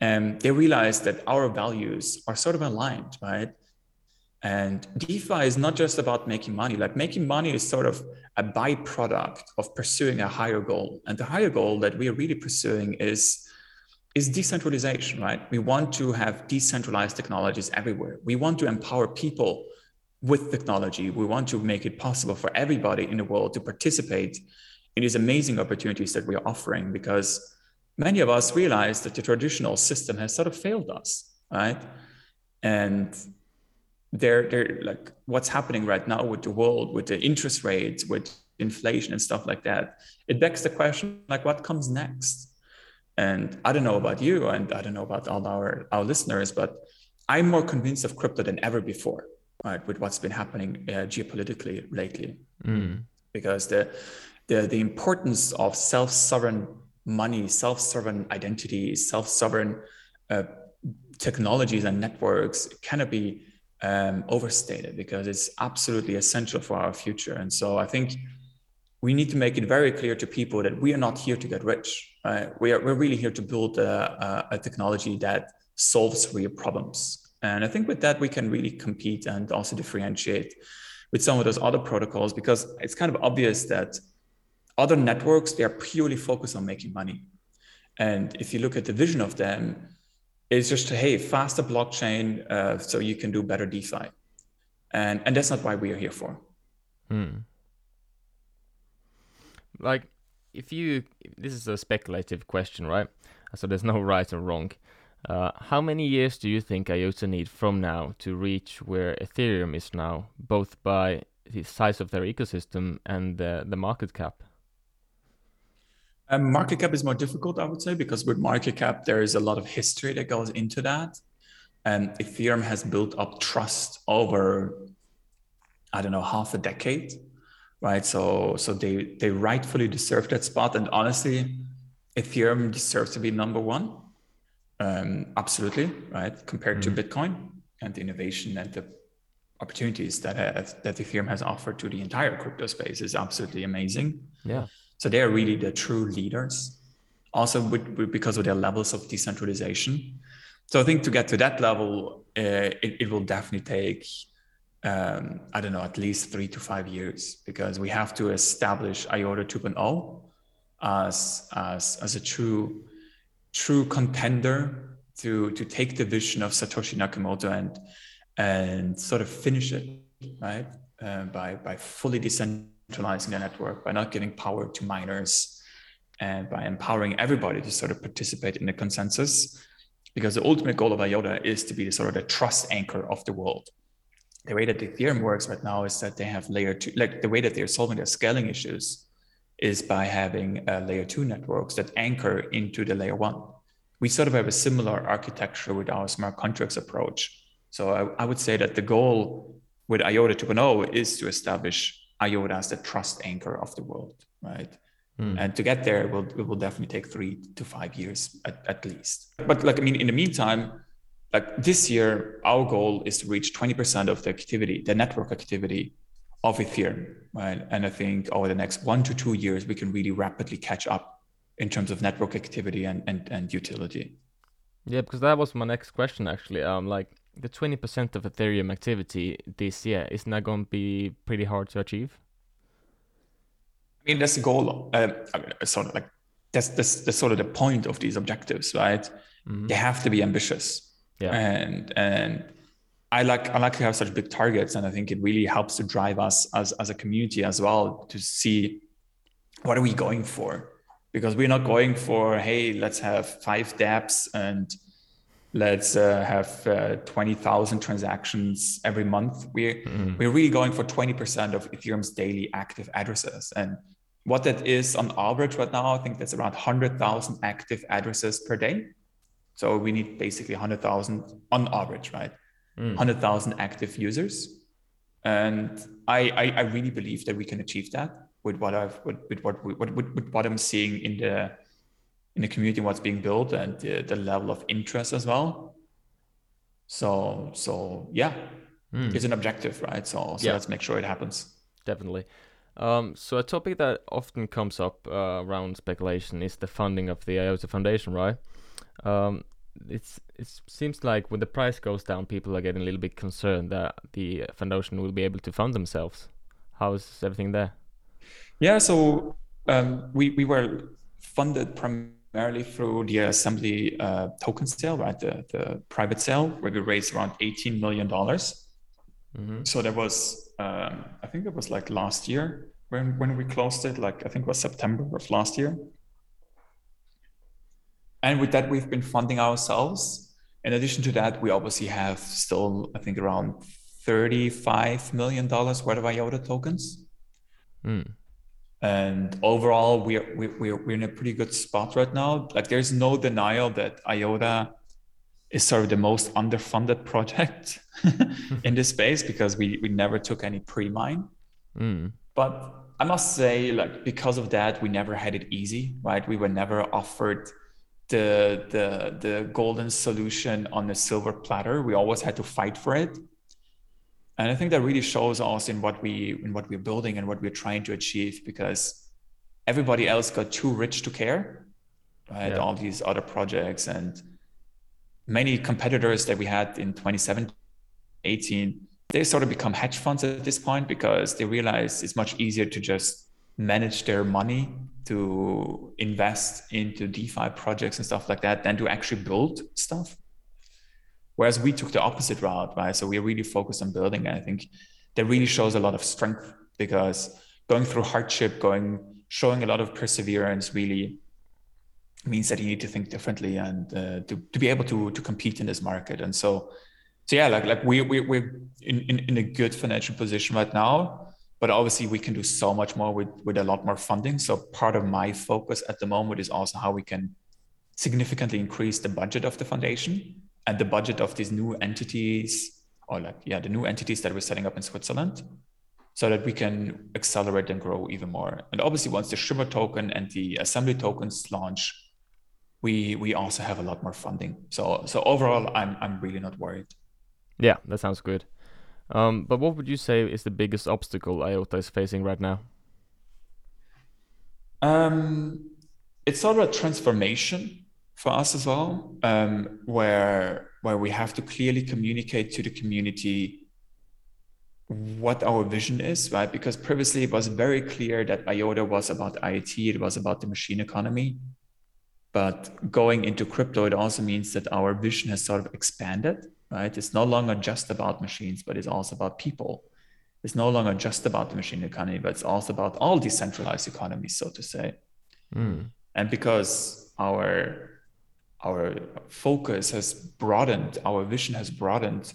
[0.00, 3.52] and they realize that our values are sort of aligned, right?
[4.42, 6.76] And DeFi is not just about making money.
[6.76, 8.02] Like making money is sort of
[8.36, 11.02] a byproduct of pursuing a higher goal.
[11.06, 13.46] And the higher goal that we are really pursuing is
[14.16, 15.40] is decentralization, right?
[15.52, 18.18] We want to have decentralized technologies everywhere.
[18.24, 19.66] We want to empower people
[20.22, 21.10] with technology.
[21.10, 24.38] We want to make it possible for everybody in the world to participate
[24.96, 27.54] in these amazing opportunities that we're offering because
[27.96, 31.80] many of us realize that the traditional system has sort of failed us, right?
[32.62, 33.16] And
[34.12, 38.34] they're, they're like what's happening right now with the world, with the interest rates, with
[38.60, 42.48] inflation and stuff like that, it begs the question like what comes next?
[43.16, 46.52] And I don't know about you, and I don't know about all our, our listeners,
[46.52, 46.76] but
[47.28, 49.24] I'm more convinced of crypto than ever before,
[49.64, 49.86] right?
[49.86, 53.02] With what's been happening uh, geopolitically lately, mm.
[53.32, 53.88] because the,
[54.46, 56.66] the the importance of self-sovereign
[57.04, 59.80] money, self-sovereign identity, self-sovereign
[60.30, 60.44] uh,
[61.18, 63.42] technologies and networks cannot be
[63.82, 67.34] um, overstated because it's absolutely essential for our future.
[67.34, 68.16] And so I think
[69.02, 71.48] we need to make it very clear to people that we are not here to
[71.48, 72.12] get rich.
[72.24, 72.48] Right?
[72.60, 77.19] We are we're really here to build a, a, a technology that solves real problems.
[77.42, 80.54] And I think with that we can really compete and also differentiate
[81.12, 83.98] with some of those other protocols because it's kind of obvious that
[84.78, 87.24] other networks they are purely focused on making money.
[87.98, 89.88] And if you look at the vision of them,
[90.48, 94.06] it's just hey faster blockchain uh, so you can do better DeFi,
[94.92, 96.40] and and that's not why we are here for.
[97.08, 97.38] Hmm
[99.80, 100.02] like
[100.52, 101.02] if you
[101.36, 103.08] this is a speculative question, right?
[103.54, 104.70] So there's no right or wrong.
[105.28, 109.76] Uh, how many years do you think IOTA need from now to reach where Ethereum
[109.76, 114.42] is now, both by the size of their ecosystem and the, the market cap?
[116.28, 119.34] Um, market cap is more difficult, I would say, because with market cap, there is
[119.34, 121.18] a lot of history that goes into that.
[121.84, 124.86] And Ethereum has built up trust over,
[125.92, 127.12] I don't know, half a decade
[127.80, 128.04] right?
[128.04, 131.56] So so they they rightfully deserve that spot, and honestly,
[132.16, 133.96] Ethereum deserves to be number one,
[134.80, 136.34] um, absolutely, right?
[136.46, 136.94] Compared mm-hmm.
[136.94, 137.36] to Bitcoin
[137.82, 138.84] and the innovation and the
[139.60, 144.20] opportunities that have, that Ethereum has offered to the entire crypto space is absolutely amazing.
[144.44, 144.66] Yeah.
[144.98, 146.78] So they are really the true leaders.
[147.32, 150.18] Also, with, with, because of their levels of decentralization.
[150.66, 154.04] So I think to get to that level, uh, it, it will definitely take
[154.82, 159.06] um, I don't know, at least three to five years, because we have to establish
[159.10, 160.22] IOTA 2.0
[160.82, 162.84] as, as, as a true,
[163.52, 167.78] true contender to, to take the vision of Satoshi Nakamoto and,
[168.36, 170.00] and sort of finish it,
[170.40, 170.66] right?
[171.02, 175.62] Uh, by, by fully decentralizing the network, by not giving power to miners,
[176.20, 179.64] and by empowering everybody to sort of participate in the consensus.
[180.14, 183.08] Because the ultimate goal of IOTA is to be the sort of the trust anchor
[183.10, 183.68] of the world
[184.44, 187.28] the way that Ethereum works right now is that they have layer two, like the
[187.28, 189.06] way that they're solving their scaling issues
[189.60, 193.42] is by having uh, layer two networks that anchor into the layer one.
[194.00, 197.44] We sort of have a similar architecture with our smart contracts approach.
[197.70, 202.54] So I, I would say that the goal with IOTA 2.0 is to establish IOTA
[202.54, 204.72] as the trust anchor of the world, right?
[205.20, 205.36] Mm.
[205.38, 208.84] And to get there, will it will definitely take three to five years at, at
[208.84, 209.34] least.
[209.46, 210.72] But like I mean, in the meantime,
[211.32, 215.94] like this year, our goal is to reach 20% of the activity, the network activity
[216.42, 217.66] of Ethereum, right?
[217.70, 220.86] And I think over the next one to two years, we can really rapidly catch
[220.86, 221.22] up
[221.58, 224.16] in terms of network activity and, and, and utility.
[224.86, 226.62] Yeah, because that was my next question actually.
[226.62, 231.44] Um, like the 20% of Ethereum activity this year, isn't that going to be pretty
[231.44, 232.18] hard to achieve?
[234.00, 234.88] I mean, that's the goal.
[234.94, 236.08] Uh, I mean, sort of like
[236.52, 239.02] that's, that's, that's sort of the point of these objectives, right?
[239.46, 239.66] Mm-hmm.
[239.66, 241.34] They have to be ambitious yeah.
[241.34, 242.44] And and
[243.12, 245.76] I like I like to have such big targets, and I think it really helps
[245.76, 248.82] to drive us as as a community as well to see
[249.62, 250.70] what are we going for
[251.12, 254.74] because we're not going for hey let's have five dApps and
[255.52, 259.46] let's uh, have uh, 20,000 transactions every month.
[259.52, 260.16] We're, mm-hmm.
[260.16, 263.52] we're really going for 20% of Ethereum's daily active addresses.
[263.56, 263.76] And
[264.24, 268.56] what that is on average right now, I think that's around 100,000 active addresses per
[268.56, 268.86] day.
[269.54, 272.32] So we need basically 100,000 on average, right?
[272.80, 272.96] Mm.
[272.96, 274.48] 100,000 active users.
[275.22, 279.18] And I, I, I, really believe that we can achieve that with what I've with,
[279.28, 281.52] with what with, with, with what I'm seeing in the
[282.36, 285.76] in the community what's being built and the, the level of interest as well
[286.86, 288.32] so so yeah
[288.94, 289.14] mm.
[289.14, 290.52] it's an objective right so so yeah.
[290.52, 291.52] let's make sure it happens
[291.84, 292.24] definitely
[292.76, 297.26] um, so a topic that often comes up uh, around speculation is the funding of
[297.26, 298.36] the IOTA Foundation, right?
[299.04, 299.44] Um,
[299.88, 303.16] it's it seems like when the price goes down, people are getting a little bit
[303.16, 306.28] concerned that the foundation will be able to fund themselves.
[306.72, 307.72] How is everything there?
[308.58, 315.18] Yeah, so um, we we were funded primarily through the assembly uh, token sale, right?
[315.18, 318.08] The, the private sale where we raised around $18 million.
[318.08, 319.64] Mm-hmm.
[319.64, 323.84] So there was, um, I think it was like last year when, when we closed
[323.84, 325.76] it, like I think it was September of last year.
[328.22, 330.34] And with that, we've been funding ourselves.
[330.64, 333.54] In addition to that, we obviously have still, I think, around
[334.06, 337.04] $35 million worth of IOTA tokens.
[337.84, 338.12] Mm
[338.82, 343.16] and overall we're we're we're in a pretty good spot right now like there's no
[343.16, 344.70] denial that iota
[345.50, 347.80] is sort of the most underfunded project
[348.64, 351.28] in this space because we we never took any pre-mine
[351.78, 352.10] mm.
[352.34, 356.36] but i must say like because of that we never had it easy right we
[356.36, 357.50] were never offered
[358.10, 361.82] the the the golden solution on the silver platter.
[361.82, 363.16] We always had to fight for it.
[364.38, 366.12] And i think that really shows us in what we
[366.44, 368.80] in what we're building and what we're trying to achieve because
[369.66, 371.66] everybody else got too rich to care
[372.30, 372.52] right?
[372.52, 372.56] Yeah.
[372.56, 374.22] all these other projects and
[375.26, 377.54] many competitors that we had in 2017
[378.24, 382.34] 18 they sort of become hedge funds at this point because they realize it's much
[382.38, 384.72] easier to just manage their money
[385.10, 390.16] to invest into DeFi projects and stuff like that than to actually build stuff.
[391.34, 392.94] Whereas we took the opposite route, right?
[392.94, 394.26] So we really focused on building.
[394.28, 394.68] And I think
[395.16, 396.44] that really shows a lot of strength
[396.78, 397.36] because
[397.68, 401.18] going through hardship, going, showing a lot of perseverance really
[402.24, 405.20] means that you need to think differently and uh, to, to be able to, to
[405.20, 406.20] compete in this market.
[406.20, 406.70] And so,
[407.26, 410.72] so yeah, like, like we, we, we're in, in, in a good financial position right
[410.72, 411.29] now,
[411.60, 414.38] but obviously we can do so much more with, with a lot more funding.
[414.38, 417.34] So part of my focus at the moment is also how we can
[417.96, 423.20] significantly increase the budget of the foundation and the budget of these new entities or
[423.20, 425.42] like yeah the new entities that we're setting up in switzerland
[426.14, 428.60] so that we can accelerate and grow even more.
[428.72, 431.94] And obviously once the shimmer token and the assembly tokens launch
[432.82, 434.56] we we also have a lot more funding.
[434.70, 436.86] So so overall i'm i'm really not worried.
[437.58, 438.44] Yeah that sounds good
[439.12, 442.60] um, but what would you say is the biggest obstacle iota is facing right now
[444.82, 445.70] um,
[446.26, 447.84] it's sort of a transformation
[448.20, 453.66] for us as well, um, where where we have to clearly communicate to the community
[454.88, 456.50] what our vision is, right?
[456.50, 460.46] Because previously it was very clear that IOTA was about IoT, it was about the
[460.46, 461.36] machine economy.
[462.32, 466.96] But going into crypto, it also means that our vision has sort of expanded, right?
[466.96, 469.84] It's no longer just about machines, but it's also about people.
[470.42, 474.36] It's no longer just about the machine economy, but it's also about all decentralized economies,
[474.36, 474.94] so to say.
[475.54, 475.90] Mm.
[476.14, 477.90] And because our
[478.62, 478.94] our
[479.28, 482.32] focus has broadened, our vision has broadened,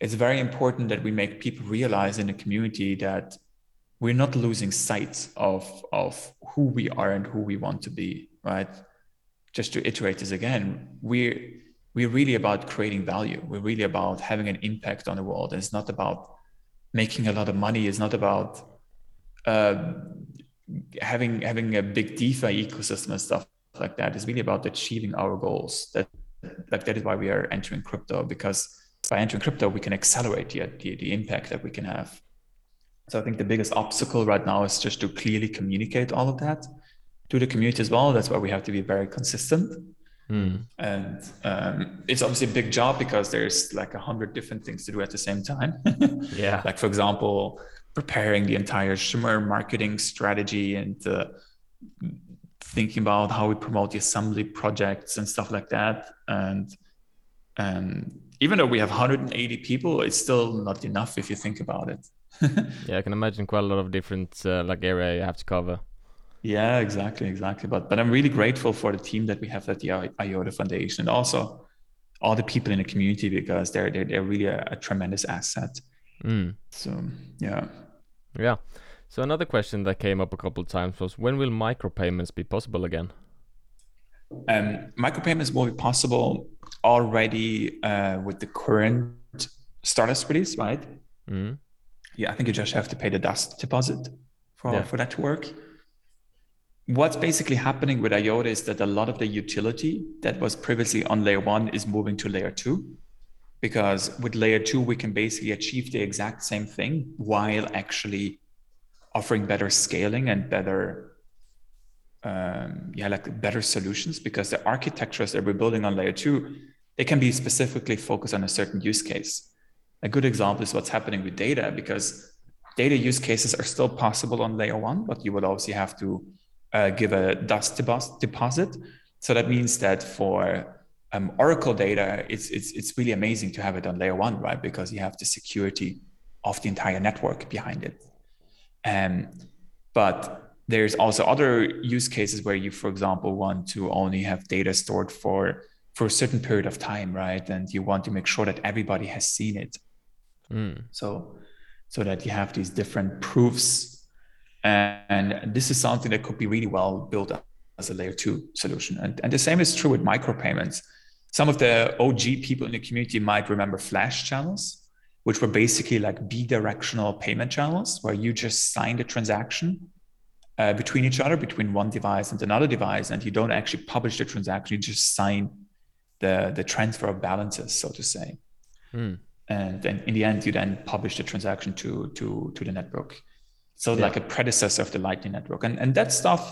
[0.00, 3.36] it's very important that we make people realize in the community that
[4.00, 8.30] we're not losing sight of, of who we are and who we want to be,
[8.42, 8.68] right?
[9.52, 11.50] Just to iterate this again, we're,
[11.94, 13.42] we're really about creating value.
[13.46, 15.52] We're really about having an impact on the world.
[15.52, 16.34] And it's not about
[16.92, 17.86] making a lot of money.
[17.86, 18.60] It's not about
[19.46, 19.94] uh,
[21.00, 23.46] having having a big DeFi ecosystem and stuff
[23.78, 25.90] like that is really about achieving our goals.
[25.94, 26.08] That
[26.70, 28.68] like that is why we are entering crypto because
[29.10, 32.20] by entering crypto we can accelerate the, the, the impact that we can have.
[33.08, 36.38] So I think the biggest obstacle right now is just to clearly communicate all of
[36.38, 36.66] that
[37.30, 38.12] to the community as well.
[38.12, 39.94] That's why we have to be very consistent.
[40.30, 40.64] Mm.
[40.78, 44.92] And um, it's obviously a big job because there's like a hundred different things to
[44.92, 45.74] do at the same time.
[46.34, 46.62] yeah.
[46.64, 47.60] Like for example,
[47.94, 51.26] preparing the entire Shimmer marketing strategy and uh,
[52.60, 56.10] thinking about how we promote the assembly projects and stuff like that.
[56.28, 56.70] And
[57.56, 61.88] and even though we have 180 people, it's still not enough if you think about
[61.88, 62.06] it.
[62.86, 65.44] yeah, I can imagine quite a lot of different uh, like area you have to
[65.44, 65.80] cover.
[66.42, 67.68] Yeah, exactly, exactly.
[67.68, 71.02] But but I'm really grateful for the team that we have at the IOTA Foundation,
[71.02, 71.66] and also
[72.20, 75.80] all the people in the community because they're they're, they're really a, a tremendous asset.
[76.24, 76.54] Mm.
[76.70, 76.90] So
[77.40, 77.66] yeah.
[78.38, 78.56] Yeah.
[79.08, 82.44] So another question that came up a couple of times was when will micropayments be
[82.44, 83.10] possible again?
[84.48, 86.48] Um, micropayments will be possible
[86.84, 89.14] already uh, with the current
[89.82, 90.84] Stardust release, right?
[91.30, 91.58] Mm.
[92.16, 94.08] Yeah, I think you just have to pay the dust deposit
[94.56, 94.82] for, Yeah.
[94.82, 95.46] for that to work.
[96.88, 101.04] What's basically happening with IOTA is that a lot of the utility that was previously
[101.04, 102.96] on layer one is moving to layer two.
[103.60, 108.40] Because with layer two, we can basically achieve the exact same thing while actually
[109.14, 111.12] offering better scaling and better
[112.24, 116.56] um, yeah, like better solutions because the architectures that we're building on layer two,
[116.96, 119.52] they can be specifically focused on a certain use case.
[120.02, 122.32] A good example is what's happening with data because
[122.78, 126.24] data use cases are still possible on layer one, but you would obviously have to
[126.72, 128.76] uh, give a dust depos- deposit.
[129.20, 130.76] So that means that for
[131.12, 134.60] um, Oracle data, it's, it's, it's really amazing to have it on layer one, right?
[134.60, 136.00] Because you have the security
[136.44, 138.04] of the entire network behind it.
[138.84, 139.28] Um,
[139.94, 144.74] but there's also other use cases where you, for example, want to only have data
[144.74, 145.62] stored for
[145.98, 147.50] for a certain period of time, right?
[147.50, 149.78] And you want to make sure that everybody has seen it.
[150.48, 150.84] Mm.
[150.92, 151.34] So,
[151.88, 153.97] so that you have these different proofs,
[154.64, 157.46] and this is something that could be really well built up
[157.78, 158.98] as a layer two solution.
[158.98, 160.82] And, and the same is true with micropayments.
[161.32, 164.82] Some of the OG people in the community might remember flash channels,
[165.22, 169.88] which were basically like bidirectional payment channels where you just signed a transaction
[170.58, 174.18] uh, between each other, between one device and another device, and you don't actually publish
[174.18, 175.50] the transaction, you just sign
[176.18, 178.38] the, the transfer of balances, so to say.
[178.92, 179.18] Mm.
[179.48, 183.22] And then in the end, you then publish the transaction to, to, to the network.
[183.78, 184.06] So Yeah.
[184.06, 185.64] like a predecessor of the Lightning Network.
[185.64, 186.42] And, and that stuff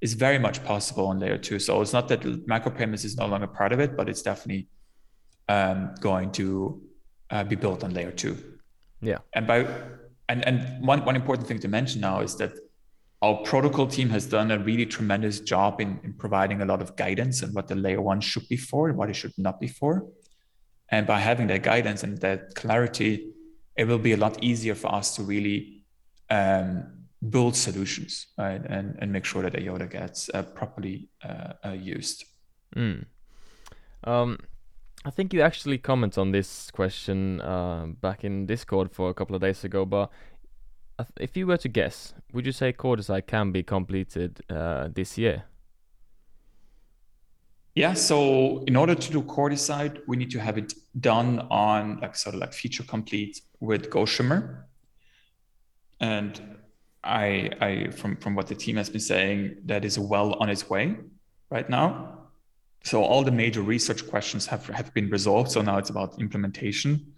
[0.00, 1.58] is very much possible on layer two.
[1.58, 4.68] So it's not that the micropayments is no longer part of it, but it's definitely
[5.48, 6.82] um, going to
[7.30, 8.36] uh, be built on layer two.
[9.00, 9.18] Yeah.
[9.32, 9.58] And by
[10.28, 12.52] and and one one important thing to mention now is that
[13.22, 16.96] our protocol team has done a really tremendous job in, in providing a lot of
[16.96, 19.68] guidance and what the layer one should be for and what it should not be
[19.68, 20.04] for.
[20.88, 23.28] And by having that guidance and that clarity,
[23.76, 25.81] it will be a lot easier for us to really
[26.32, 26.86] um,
[27.28, 28.62] build solutions right?
[28.66, 32.24] and, and make sure that IOTA gets uh, properly uh, uh, used.
[32.74, 33.04] Mm.
[34.04, 34.38] Um,
[35.04, 39.36] I think you actually comment on this question uh, back in Discord for a couple
[39.36, 40.10] of days ago, but
[41.20, 45.44] if you were to guess, would you say Coordicide can be completed uh, this year?
[47.74, 52.16] Yeah, so in order to do Coordicide, we need to have it done on like
[52.16, 54.64] sort of like feature complete with GoShimmer.
[56.02, 56.58] And
[57.02, 60.68] I, I from from what the team has been saying, that is well on its
[60.68, 60.96] way
[61.50, 62.18] right now.
[62.84, 65.50] So all the major research questions have have been resolved.
[65.50, 67.14] So now it's about implementation.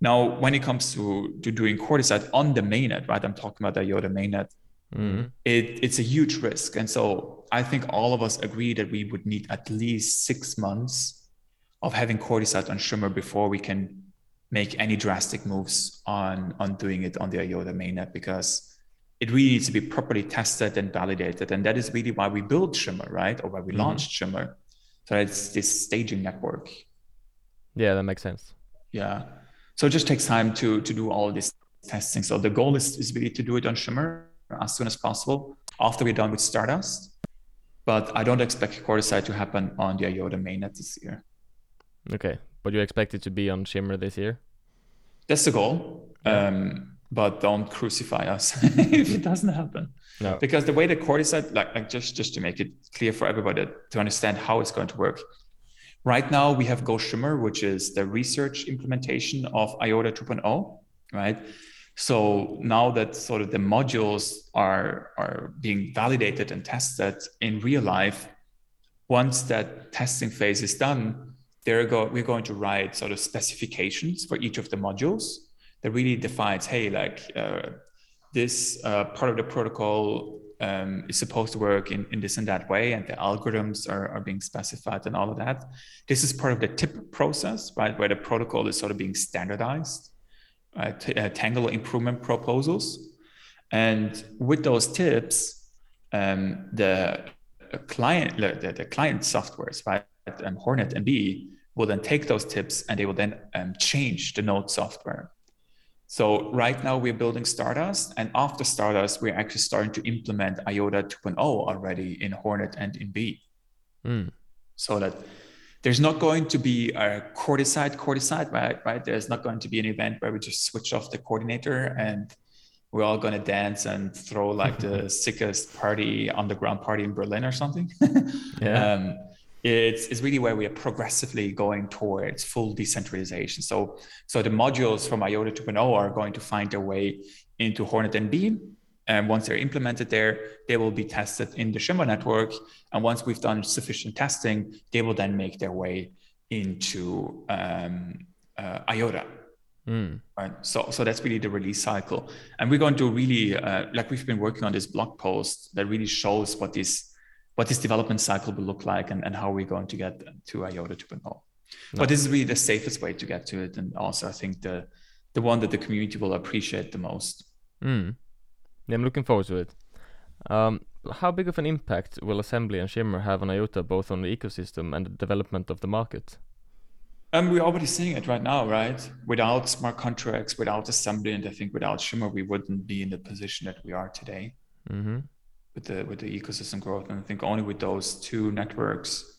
[0.00, 3.24] Now, when it comes to to doing Coordicide on the mainnet, right?
[3.24, 4.48] I'm talking about the IOTA mainnet
[4.94, 5.30] Mm.
[5.44, 6.76] it, it's a huge risk.
[6.76, 10.58] And so I think all of us agree that we would need at least six
[10.58, 11.28] months
[11.82, 14.09] of having Coordicide on Shimmer before we can
[14.50, 18.76] make any drastic moves on, on doing it on the IOTA mainnet because
[19.20, 21.52] it really needs to be properly tested and validated.
[21.52, 23.38] And that is really why we built Shimmer, right?
[23.44, 23.78] Or why we Mhm.
[23.78, 24.56] launched Shimmer.
[25.06, 26.68] So it's this staging network.
[27.76, 28.54] Yeah, that makes sense.
[28.92, 29.24] Yeah.
[29.76, 32.22] So it just takes time to to do all this testing.
[32.22, 34.26] So the goal is, is really to do it on Shimmer
[34.60, 37.10] as soon as possible after we're done with Stardust.
[37.86, 41.24] But I don't expect Coordicide to happen on the IOTA mainnet this year.
[42.12, 44.38] Okay, but you expect it to be on Shimmer this year?
[45.26, 46.14] That's the goal.
[46.24, 49.92] Um, but don't crucify us if it doesn't happen.
[50.20, 50.36] No.
[50.40, 53.66] Because the way the Coordicide, like, like just, just to make it clear for everybody
[53.90, 55.20] to understand how it's going to work.
[56.04, 60.78] Right now we have GoShimmer, which is the research implementation of IOTA 2.0,
[61.12, 61.38] right?
[61.96, 67.82] So now that sort of the modules are, are being validated and tested in real
[67.82, 68.28] life,
[69.08, 71.29] once that testing phase is done,
[71.64, 75.24] there go, we're going to write sort of specifications for each of the modules
[75.82, 77.62] that really defines, hey, like uh,
[78.32, 82.46] this uh, part of the protocol um, is supposed to work in, in this and
[82.48, 85.64] that way, and the algorithms are, are being specified and all of that.
[86.06, 89.14] This is part of the tip process, right, where the protocol is sort of being
[89.14, 90.10] standardized,
[90.76, 93.08] uh, t- uh, Tangle improvement proposals.
[93.72, 95.70] And with those tips,
[96.12, 97.24] um, the
[97.86, 100.04] client, the, the client softwares, right,
[100.44, 104.34] um, Hornet and Bee will then take those tips and they will then um, change
[104.34, 105.30] the node software.
[106.06, 111.04] So right now we're building Stardust, and after Stardust, we're actually starting to implement IOTA
[111.04, 113.40] 2.0 already in Hornet and in Bee,
[114.04, 114.30] Mm.
[114.76, 115.14] so that
[115.82, 119.78] there's not going to be a Coordicide Coordicide right right there's not going to be
[119.78, 122.34] an event where we just switch off the coordinator and
[122.92, 127.44] we're all going to dance and throw like the sickest party underground party in berlin
[127.44, 127.92] or something
[128.60, 128.92] Yeah.
[128.94, 129.18] um,
[129.62, 135.08] it's, it's really where we are progressively going towards full decentralization so so the modules
[135.08, 137.20] from iota 2.0 are going to find their way
[137.58, 138.76] into hornet and beam
[139.10, 140.38] and once they're implemented there,
[140.68, 142.52] they will be tested in the Shimmer network.
[142.92, 146.12] And once we've done sufficient testing, they will then make their way
[146.48, 149.24] into um, uh, IOTA.
[149.88, 150.20] Mm.
[150.38, 150.52] Right.
[150.62, 152.30] So, so that's really the release cycle.
[152.60, 155.86] And we're going to really, uh, like we've been working on this blog post that
[155.86, 157.09] really shows what this,
[157.60, 160.14] what this development cycle will look like and, and how we're going to get
[160.46, 161.40] to IOTA 2.0.
[161.92, 163.76] But this is really the safest way to get to it.
[163.76, 164.86] And also, I think the,
[165.34, 167.44] the one that the community will appreciate the most.
[167.84, 168.16] Mm.
[168.86, 169.74] Yeah, I'm looking forward to it.
[170.48, 170.80] Um,
[171.20, 174.34] how big of an impact will Assembly and Shimmer have on IOTA, both on the
[174.34, 176.38] ecosystem and the development of the market?
[177.34, 179.00] Um, we're already seeing it right now, right?
[179.26, 183.18] Without smart contracts, without Assembly, and I think without Shimmer, we wouldn't be in the
[183.18, 184.54] position that we are today
[184.88, 185.18] Mm-hmm.
[185.74, 187.08] With the with the ecosystem growth.
[187.08, 189.38] And I think only with those two networks,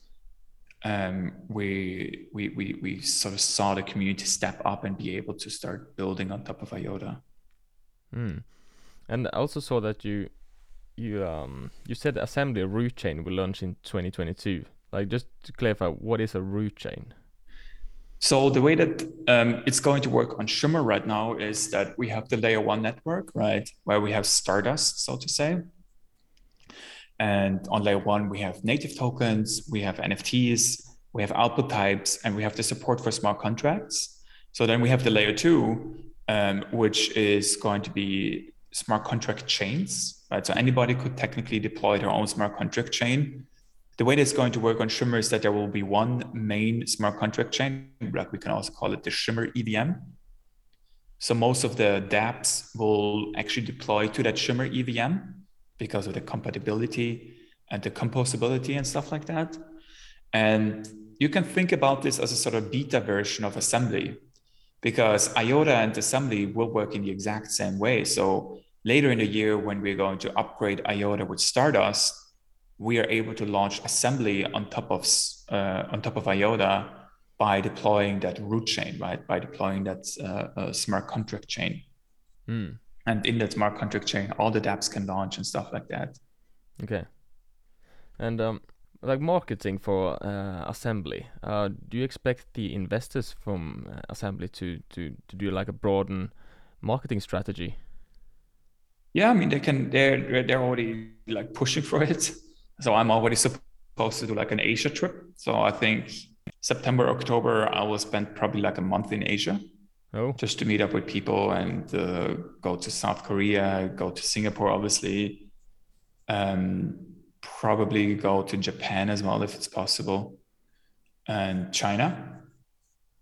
[0.84, 5.34] um, we we we we sort of saw the community step up and be able
[5.36, 7.22] to start building on top of IOTA.
[8.16, 8.44] Mm.
[9.10, 10.30] And I also saw that you
[10.96, 14.66] you um you said assembly root chain will launch in 2022.
[14.92, 17.14] Like just to clarify, what is a root chain?
[18.20, 21.98] So the way that um, it's going to work on Shimmer right now is that
[21.98, 25.58] we have the layer one network, right, where we have Stardust, so to say.
[27.22, 32.18] And on layer one, we have native tokens, we have NFTs, we have output types,
[32.24, 34.24] and we have the support for smart contracts.
[34.54, 35.98] So then we have the layer two,
[36.28, 40.44] um, which is going to be smart contract chains, right?
[40.44, 43.46] So anybody could technically deploy their own smart contract chain.
[44.00, 46.88] The way that's going to work on Shimmer is that there will be one main
[46.88, 49.92] smart contract chain, like we can also call it the Shimmer EVM.
[51.20, 55.41] So most of the dApps will actually deploy to that Shimmer EVM
[55.82, 57.10] because of the compatibility
[57.72, 59.58] and the composability and stuff like that.
[60.32, 60.88] And
[61.20, 64.08] you can think about this as a sort of beta version of assembly
[64.82, 68.06] because IOTA and assembly will work in the exact same way.
[68.06, 72.14] So later in the year, when we're going to upgrade IOTA with Stardust,
[72.78, 75.04] we are able to launch assembly on top of
[75.50, 76.76] uh, on top of IOTA
[77.38, 79.22] by deploying that root chain, right?
[79.32, 81.82] By deploying that uh, uh, smart contract chain.
[82.48, 82.78] Mm.
[83.06, 86.18] And in that smart contract chain, all the dApps can launch and stuff like that.
[86.84, 87.06] Okay.
[88.20, 88.62] And um,
[89.02, 94.80] like marketing for uh, assembly, uh, do you expect the investors from uh, assembly to,
[94.90, 96.32] to to do like a broaden
[96.82, 97.78] marketing strategy?
[99.14, 99.90] Yeah, I mean they can.
[99.90, 102.32] They're they're already like pushing for it.
[102.80, 105.24] So I'm already supposed to do like an Asia trip.
[105.36, 106.12] So I think
[106.62, 109.60] September, October, I will spend probably like a month in Asia
[110.14, 114.22] Oh, just to meet up with people and uh, go to South Korea, go to
[114.22, 115.48] Singapore, obviously.
[116.28, 117.00] Um,
[117.42, 120.38] probably go to Japan as well if it's possible,
[121.28, 122.42] and China,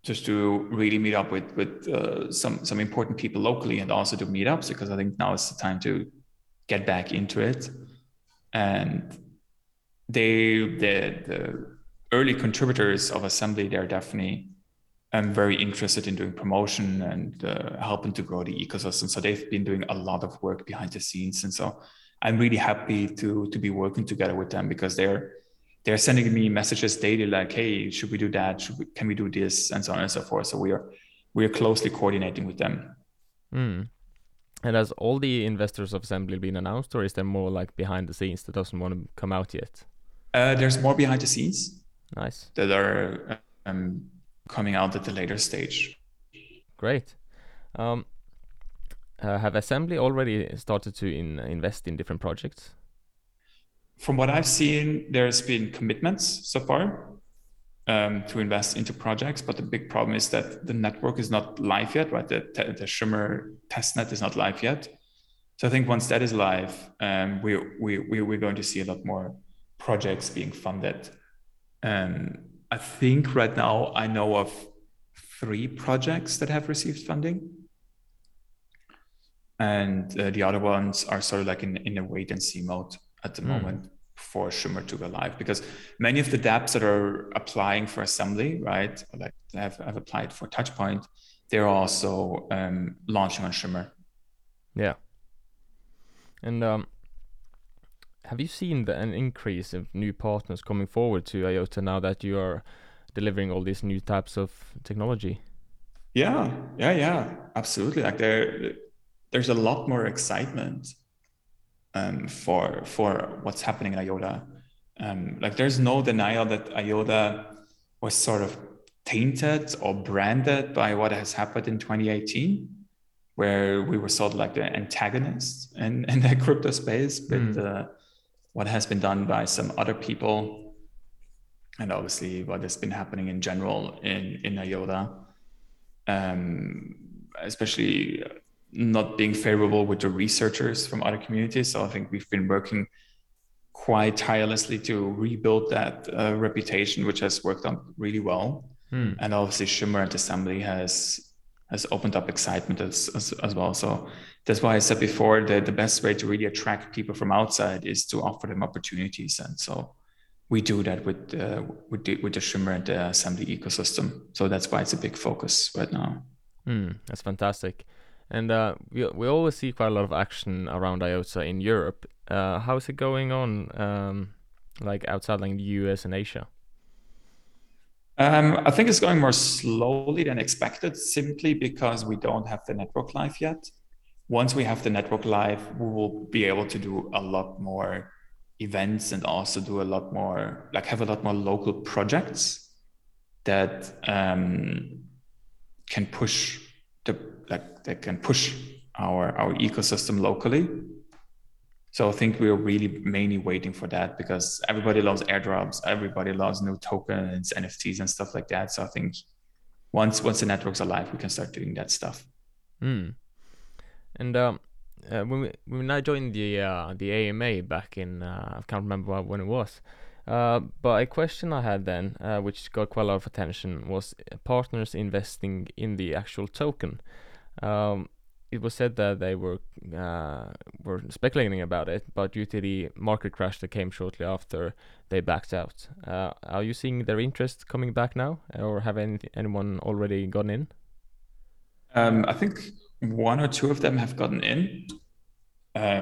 [0.03, 4.15] just to really meet up with with uh, some some important people locally and also
[4.15, 6.11] do meetups because I think now is the time to
[6.67, 7.69] get back into it.
[8.53, 9.15] And
[10.07, 11.77] they the the
[12.11, 14.48] early contributors of Assembly they're definitely
[15.11, 19.09] I'm very interested in doing promotion and uh, helping to grow the ecosystem.
[19.09, 21.81] So they've been doing a lot of work behind the scenes, and so
[22.21, 25.31] I'm really happy to to be working together with them because they're
[25.83, 28.61] they're sending me messages daily like, "Hey, should we do that?
[28.61, 30.47] Should we, can we do this?" and so on and so forth.
[30.47, 30.91] So we are
[31.33, 32.95] we are closely coordinating with them.
[33.53, 33.87] mm.
[34.61, 38.09] And has all the investors of assembly been announced, or is there more like behind
[38.09, 39.85] the scenes that doesn't want to come out yet?
[40.33, 41.81] Uh, there's more behind the scenes
[42.15, 44.01] Nice, that are um,
[44.49, 45.97] coming out at the later stage.
[46.75, 47.15] great.
[47.75, 48.05] Um,
[49.21, 52.71] uh, have assembly already started to in, invest in different projects?
[53.97, 57.09] From what I've seen, there's been commitments so far
[57.87, 61.59] um, to invest into projects, but the big problem is that the network is not
[61.59, 62.27] live yet, right?
[62.27, 64.87] The, the Shimmer testnet is not live yet.
[65.57, 68.79] So I think once that is live, um, we, we, we, we're going to see
[68.79, 69.35] a lot more
[69.77, 71.09] projects being funded.
[71.83, 74.51] Um, I think right now I know of
[75.39, 77.49] three projects that have received funding.
[79.59, 82.61] And uh, the other ones are sort of like in, in a wait and see
[82.61, 83.47] mode at the Mm.
[83.47, 85.61] moment for Shimmer to go live because
[85.99, 90.47] many of the dApps that are applying for assembly, right, like have, have applied for
[90.47, 91.05] Touchpoint,
[91.49, 93.93] they're also um, launching on Shimmer.
[94.75, 94.93] Yeah.
[96.43, 96.87] And um,
[98.29, 102.23] have you seen the, an increase of new partners coming forward to IOTA now that
[102.23, 102.63] you are
[103.13, 105.41] delivering all these new types of technology.
[106.13, 108.03] Yeah, yeah, yeah, absolutely.
[108.03, 108.73] Like there,
[109.31, 110.87] there's a lot more excitement
[111.93, 114.41] um, for for what's happening in IOTA.
[114.99, 117.45] Um, like there's no denial that IOTA
[118.01, 118.57] was sort of
[119.05, 122.69] tainted or branded by what has happened in 2018,
[123.35, 127.65] where we were sort of like the antagonists in, in the crypto space with mm.
[127.65, 127.87] uh,
[128.53, 130.75] what has been done by some other people,
[131.79, 135.19] and obviously what has been happening in general in in IOTA
[136.09, 136.95] um,
[137.41, 138.23] especially
[138.71, 141.71] not being favorable with the researchers from other communities.
[141.71, 142.87] So I think we've been working
[143.73, 148.65] quite tirelessly to rebuild that uh, reputation, which has worked out really well.
[148.89, 149.13] Hmm.
[149.19, 151.28] And obviously, Shimmer and Assembly has
[151.69, 153.73] has opened up excitement as, as, as well.
[153.73, 154.07] So
[154.45, 157.85] that's why I said before that the best way to really attract people from outside
[157.85, 159.39] is to offer them opportunities.
[159.39, 159.93] And so
[160.49, 164.21] we do that with uh, with the, with the Shimmer and the assembly ecosystem.
[164.33, 166.23] So that's why it's a big focus right now.
[166.67, 167.85] Mm, that's fantastic.
[168.31, 172.07] And uh, we we always see quite a lot of action around IOTA in Europe.
[172.27, 174.33] Uh, how is it going on, um,
[174.81, 176.47] like outside like the US and Asia?
[178.19, 182.73] Um, I think it's going more slowly than expected, simply because we don't have the
[182.73, 183.71] network live yet.
[184.27, 188.11] Once we have the network live, we will be able to do a lot more
[188.59, 192.69] events and also do a lot more like have a lot more local projects
[193.45, 194.99] that um,
[195.89, 196.59] can push
[197.05, 197.17] the
[197.49, 198.53] like that can push
[198.97, 200.67] our our ecosystem locally
[201.91, 206.61] so i think we're really mainly waiting for that because everybody loves airdrops everybody loves
[206.61, 209.15] new tokens nfts and stuff like that so i think
[209.91, 212.25] once once the networks are live we can start doing that stuff
[212.81, 213.13] mm.
[214.17, 214.59] and um
[215.09, 218.83] uh, when we when I joined the uh, the AMA back in uh, I can't
[218.83, 219.81] remember when it was,
[220.27, 223.87] uh, but a question I had then, uh, which got quite a lot of attention,
[223.87, 224.13] was
[224.43, 227.01] partners investing in the actual token.
[227.61, 228.09] Um,
[228.51, 229.59] it was said that they were
[230.83, 234.73] were speculating about it, but due to the market crash that came shortly after,
[235.09, 235.87] they backed out.
[236.05, 240.67] are you seeing their interest coming back now, or have any, anyone already gone in?
[241.95, 242.59] Um, I think
[242.99, 244.87] one or two of them have gotten in.
[245.75, 246.01] Uh,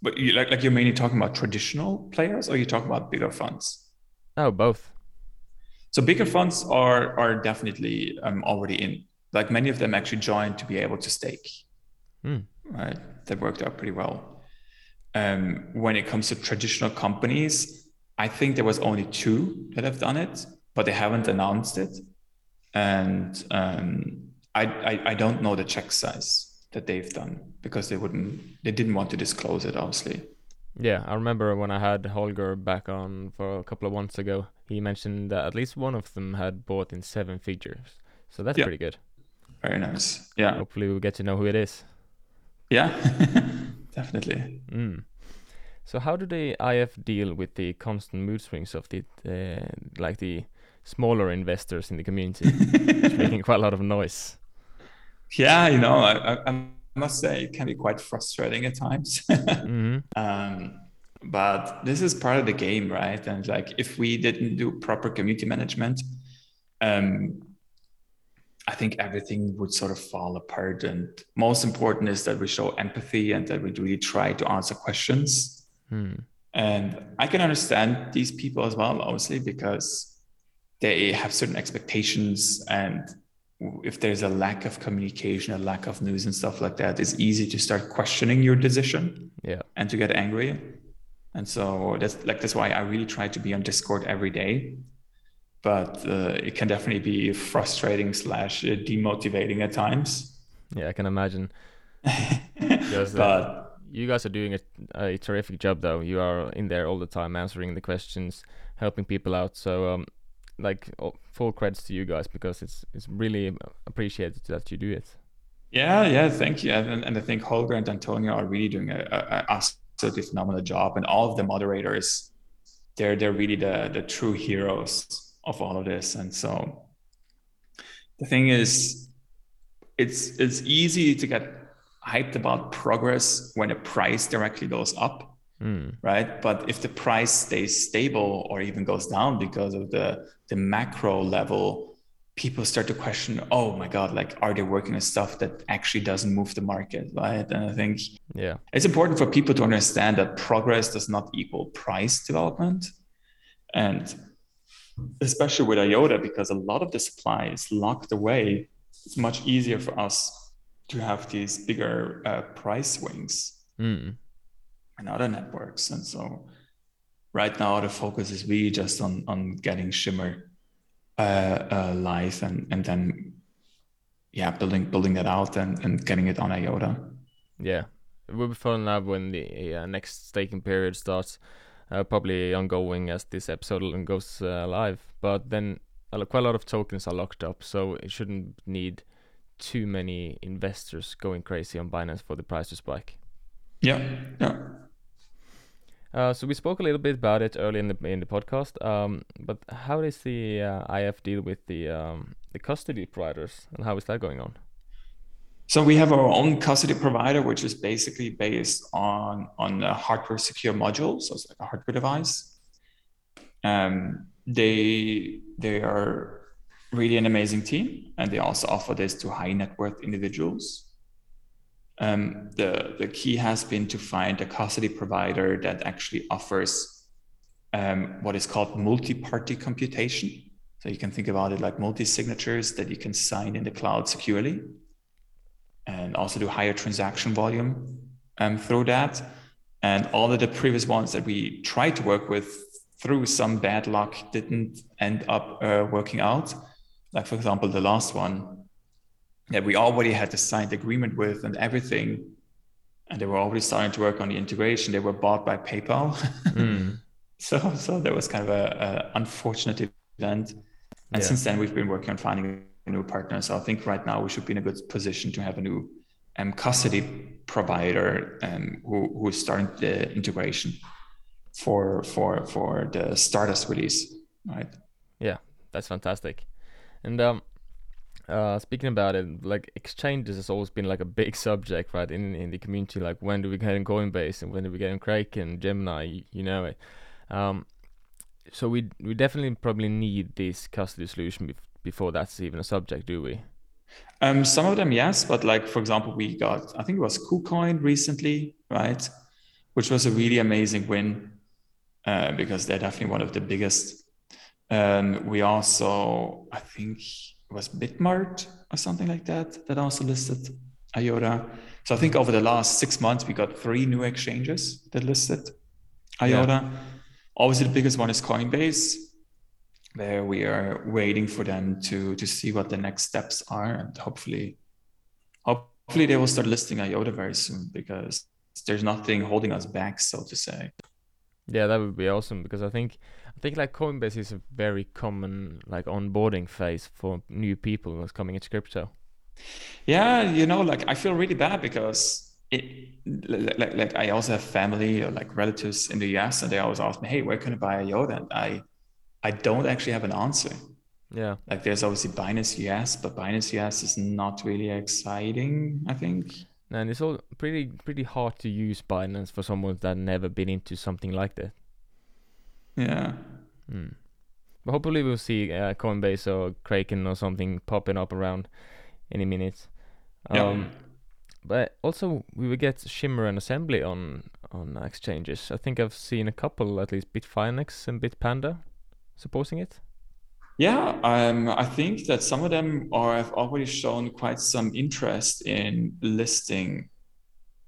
[0.00, 3.30] but you, like, like you're mainly talking about traditional players, or you talk about bigger
[3.30, 3.88] funds?
[4.36, 4.92] Oh, both.
[5.90, 9.04] So bigger funds are are definitely um, already in.
[9.32, 11.48] Like many of them actually joined to be able to stake.
[12.24, 12.44] Mm.
[12.64, 14.42] Right, that worked out pretty well.
[15.14, 19.98] Um, when it comes to traditional companies, I think there was only two that have
[19.98, 21.96] done it, but they haven't announced it.
[22.74, 27.96] And um, I, I, I don't know the check size that they've done because they
[27.96, 30.22] wouldn't they didn't want to disclose it obviously.
[30.78, 34.46] Yeah, I remember when I had Holger back on for a couple of months ago,
[34.68, 38.00] he mentioned that at least one of them had bought in seven figures.
[38.30, 38.64] So that's yeah.
[38.64, 38.96] pretty good.
[39.62, 40.32] Very nice.
[40.36, 40.56] Yeah.
[40.56, 41.84] Hopefully we'll get to know who it is.
[42.70, 42.88] Yeah,
[43.94, 44.60] definitely.
[44.70, 45.04] Mm.
[45.84, 49.66] So how do the IF deal with the constant mood swings of the uh,
[49.98, 50.44] like the
[50.84, 52.50] smaller investors in the community,
[53.16, 54.38] making quite a lot of noise?
[55.38, 59.22] yeah, you know, I, I, must say it can be quite frustrating at times.
[59.30, 59.98] mm-hmm.
[60.14, 60.78] um,
[61.24, 63.26] but this is part of the game, right?
[63.26, 66.02] And like, if we didn't do proper community management,
[66.82, 67.40] um,
[68.68, 70.84] I think everything would sort of fall apart.
[70.84, 74.74] And most important is that we show empathy and that we really try to answer
[74.74, 75.66] questions.
[75.88, 76.14] Hmm.
[76.54, 80.20] And I can understand these people as well, obviously, because
[80.80, 83.08] they have certain expectations and
[83.84, 87.18] if there's a lack of communication, a lack of news and stuff like that, it's
[87.18, 89.30] easy to start questioning your decision.
[89.42, 89.62] Yeah.
[89.76, 90.60] And to get angry.
[91.34, 94.76] And so that's like that's why I really try to be on Discord every day.
[95.62, 100.36] But uh, it can definitely be frustrating slash demotivating at times.
[100.74, 101.52] Yeah, I can imagine.
[102.58, 104.60] because, uh, but you guys are doing a,
[104.94, 106.00] a, terrific job, though.
[106.00, 108.42] You are in there all the time, answering the questions,
[108.76, 109.56] helping people out.
[109.56, 110.06] So um,
[110.58, 110.88] like
[111.32, 113.56] full credits to you guys because it's it's really
[113.86, 115.16] appreciated that you do it.
[115.70, 116.72] Yeah, yeah, thank you.
[116.72, 120.96] And, and I think Holger and Antonio are really doing a, a, absolutely phenomenal job,
[120.96, 122.30] and all of the moderators,
[122.96, 126.14] they're they're really the the true heroes of all of this.
[126.14, 126.82] And so,
[128.18, 129.08] the thing is,
[129.98, 131.42] it's it's easy to get
[132.06, 135.32] hyped about progress when a price directly goes up
[135.62, 135.94] mm.
[136.02, 136.42] right?
[136.42, 141.22] But if the price stays stable or even goes down because of the the macro
[141.22, 141.96] level,
[142.36, 146.00] people start to question, oh my god, like are they working on stuff that actually
[146.00, 147.46] doesn't move the market, right?
[147.50, 148.00] And I think
[148.34, 152.86] yeah, it's important for people to understand that progress does not equal price development,
[153.74, 154.14] and
[155.20, 158.68] especially with IOTA, because a lot of the supply is locked away,
[159.04, 160.52] it's much easier for us
[160.88, 164.16] to have these bigger uh, price swings Mm.
[164.98, 165.90] and other networks.
[165.90, 166.46] And so
[167.32, 170.50] right now the focus is really just on on getting Shimmer
[171.18, 173.32] uh, uh, live and and then
[174.32, 176.96] yeah building building that out and, and getting it on IOTA.
[177.58, 177.84] Yeah,
[178.28, 181.38] it will be fun now when the uh, next staking period starts.
[181.92, 185.78] Uh, probably ongoing as this episode goes uh, live, but then
[186.10, 189.02] a lo- quite a lot of tokens are locked up, so it shouldn't need
[189.58, 193.18] too many investors going crazy on Binance for the price to spike.
[193.82, 194.00] Yeah,
[194.40, 194.56] yeah.
[196.14, 198.82] Uh, so we spoke a little bit about it early in the in the podcast.
[198.84, 203.84] Um, but how does the uh, IF deal with the um, the custody providers, and
[203.84, 204.56] how is that going on?
[205.72, 210.74] So we have our own custody provider, which is basically based on on hardware secure
[210.74, 212.60] module, so it's like a hardware device.
[213.64, 216.42] Um, they they are
[216.92, 220.64] really an amazing team, and they also offer this to high net worth individuals.
[221.96, 227.06] Um, the the key has been to find a custody provider that actually offers
[227.72, 230.28] um, what is called multi-party computation.
[230.80, 234.06] So you can think about it like multi-signatures that you can sign in the cloud
[234.06, 234.60] securely
[235.86, 237.98] and also do higher transaction volume
[238.38, 239.22] um, through that.
[239.82, 242.46] And all of the previous ones that we tried to work with
[243.00, 246.54] through some bad luck didn't end up uh, working out.
[247.12, 248.64] Like, for example, the last one
[249.48, 252.24] that we already had the signed agreement with and everything.
[253.10, 254.92] And they were already starting to work on the integration.
[254.92, 256.14] They were bought by PayPal.
[256.54, 256.98] Mm.
[257.38, 259.80] so, so there was kind of a, a unfortunate
[260.18, 260.52] event.
[261.12, 261.28] And Yeah.
[261.28, 263.40] since then, we've been working on finding a new partner.
[263.42, 265.60] So I think right now we should be in a good position to have a
[265.60, 265.88] new
[266.38, 267.02] um, custody
[267.46, 270.72] provider um, who who is starting the integration
[271.54, 274.14] for for for the Stardust release,
[274.46, 274.68] right?
[275.20, 275.38] Yeah,
[275.72, 276.46] that's fantastic.
[277.04, 277.42] And um,
[278.28, 282.10] uh, speaking about it, like exchanges has always been like a big subject, right?
[282.10, 284.78] In in the community, like when do we get in Coinbase and when do we
[284.78, 286.78] get in Kraken, Gemini, you, you know it.
[287.30, 287.66] Um,
[288.52, 291.46] so we we definitely probably need this custody solution
[291.82, 293.40] before that's even a subject, do we?
[294.20, 297.18] Um, some of them, yes, but like for example, we got I think it was
[297.18, 299.08] KuCoin recently, right?
[299.74, 301.32] Which was a really amazing win
[302.06, 304.04] uh, because they're definitely one of the biggest.
[304.70, 310.48] Um, we also, I think it was Bitmart or something like that that also listed
[310.96, 311.44] IOTA.
[311.84, 315.50] So I think over the last six months we got three new exchanges that listed
[316.20, 316.70] IOTA.
[317.36, 318.94] Obviously, the biggest one is Coinbase,
[319.94, 323.96] where we are waiting for them to to see what the next steps are, and
[323.96, 324.58] hopefully,
[325.42, 328.26] hopefully they will start listing IOTA very soon because
[328.66, 330.70] there's nothing holding us back, so to say.
[331.46, 334.84] Yeah, that would be awesome because I think I think like Coinbase is a very
[334.84, 338.90] common like onboarding phase for new people that's coming into crypto.
[339.86, 342.64] Yeah, you know, like I feel really bad because it
[343.06, 346.58] like, like, like I also have family or like relatives in the US and they
[346.58, 348.16] always ask me, hey, where can I buy IOTA?
[348.16, 348.62] And I
[349.22, 350.50] I don't actually have an answer.
[351.14, 351.36] Yeah.
[351.48, 356.32] Like there's obviously Binance US, but Binance US is not really exciting, I think.
[356.70, 360.74] And it's all pretty pretty hard to use Binance for someone that never been into
[360.74, 361.52] something like that.
[362.76, 363.12] Yeah.
[363.70, 363.94] Mm.
[364.64, 368.48] But hopefully we'll see uh, Coinbase or Kraken or something popping up around
[369.10, 369.66] any minute.
[370.32, 370.44] Yeah.
[370.44, 370.70] Um,
[371.44, 375.50] but also we will get Shimmer and Assembly on on exchanges.
[375.50, 378.58] I think I've seen a couple, at least Bitfinex and Bitpanda,
[379.16, 379.80] supposing it.
[380.58, 385.46] Yeah, um, I think that some of them are have already shown quite some interest
[385.46, 386.90] in listing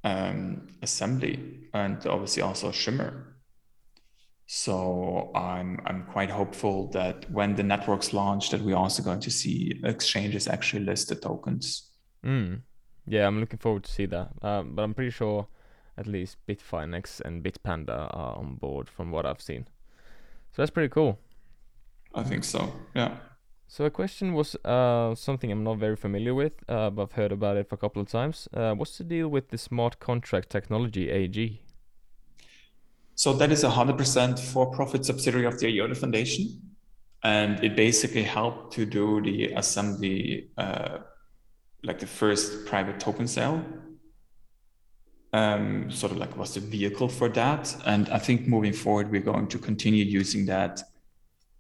[0.05, 3.37] um, assembly and obviously also Shimmer.
[4.47, 9.31] So I'm I'm quite hopeful that when the networks launch, that we're also going to
[9.31, 11.91] see exchanges actually list the tokens.
[12.25, 12.61] Mm.
[13.07, 14.31] Yeah, I'm looking forward to see that.
[14.43, 15.47] Um, but I'm pretty sure
[15.97, 19.67] at least Bitfinex and Bitpanda are on board from what I've seen.
[20.53, 21.19] So that's pretty cool.
[22.15, 22.73] I think so.
[22.95, 23.17] Yeah.
[23.67, 27.33] So a question was uh, something I'm not very familiar with, uh, but I've heard
[27.33, 28.49] about it for a couple of times.
[28.55, 31.61] Uh, what's the deal with the smart contract technology AG?
[33.17, 36.61] So that is a hundred percent for-profit subsidiary of the IOTA Foundation,
[37.23, 40.99] and it basically helped to do the assembly, uh,
[41.83, 43.65] like the first private token sale.
[45.33, 49.21] Um, sort of like was the vehicle for that, and I think moving forward we're
[49.21, 50.81] going to continue using that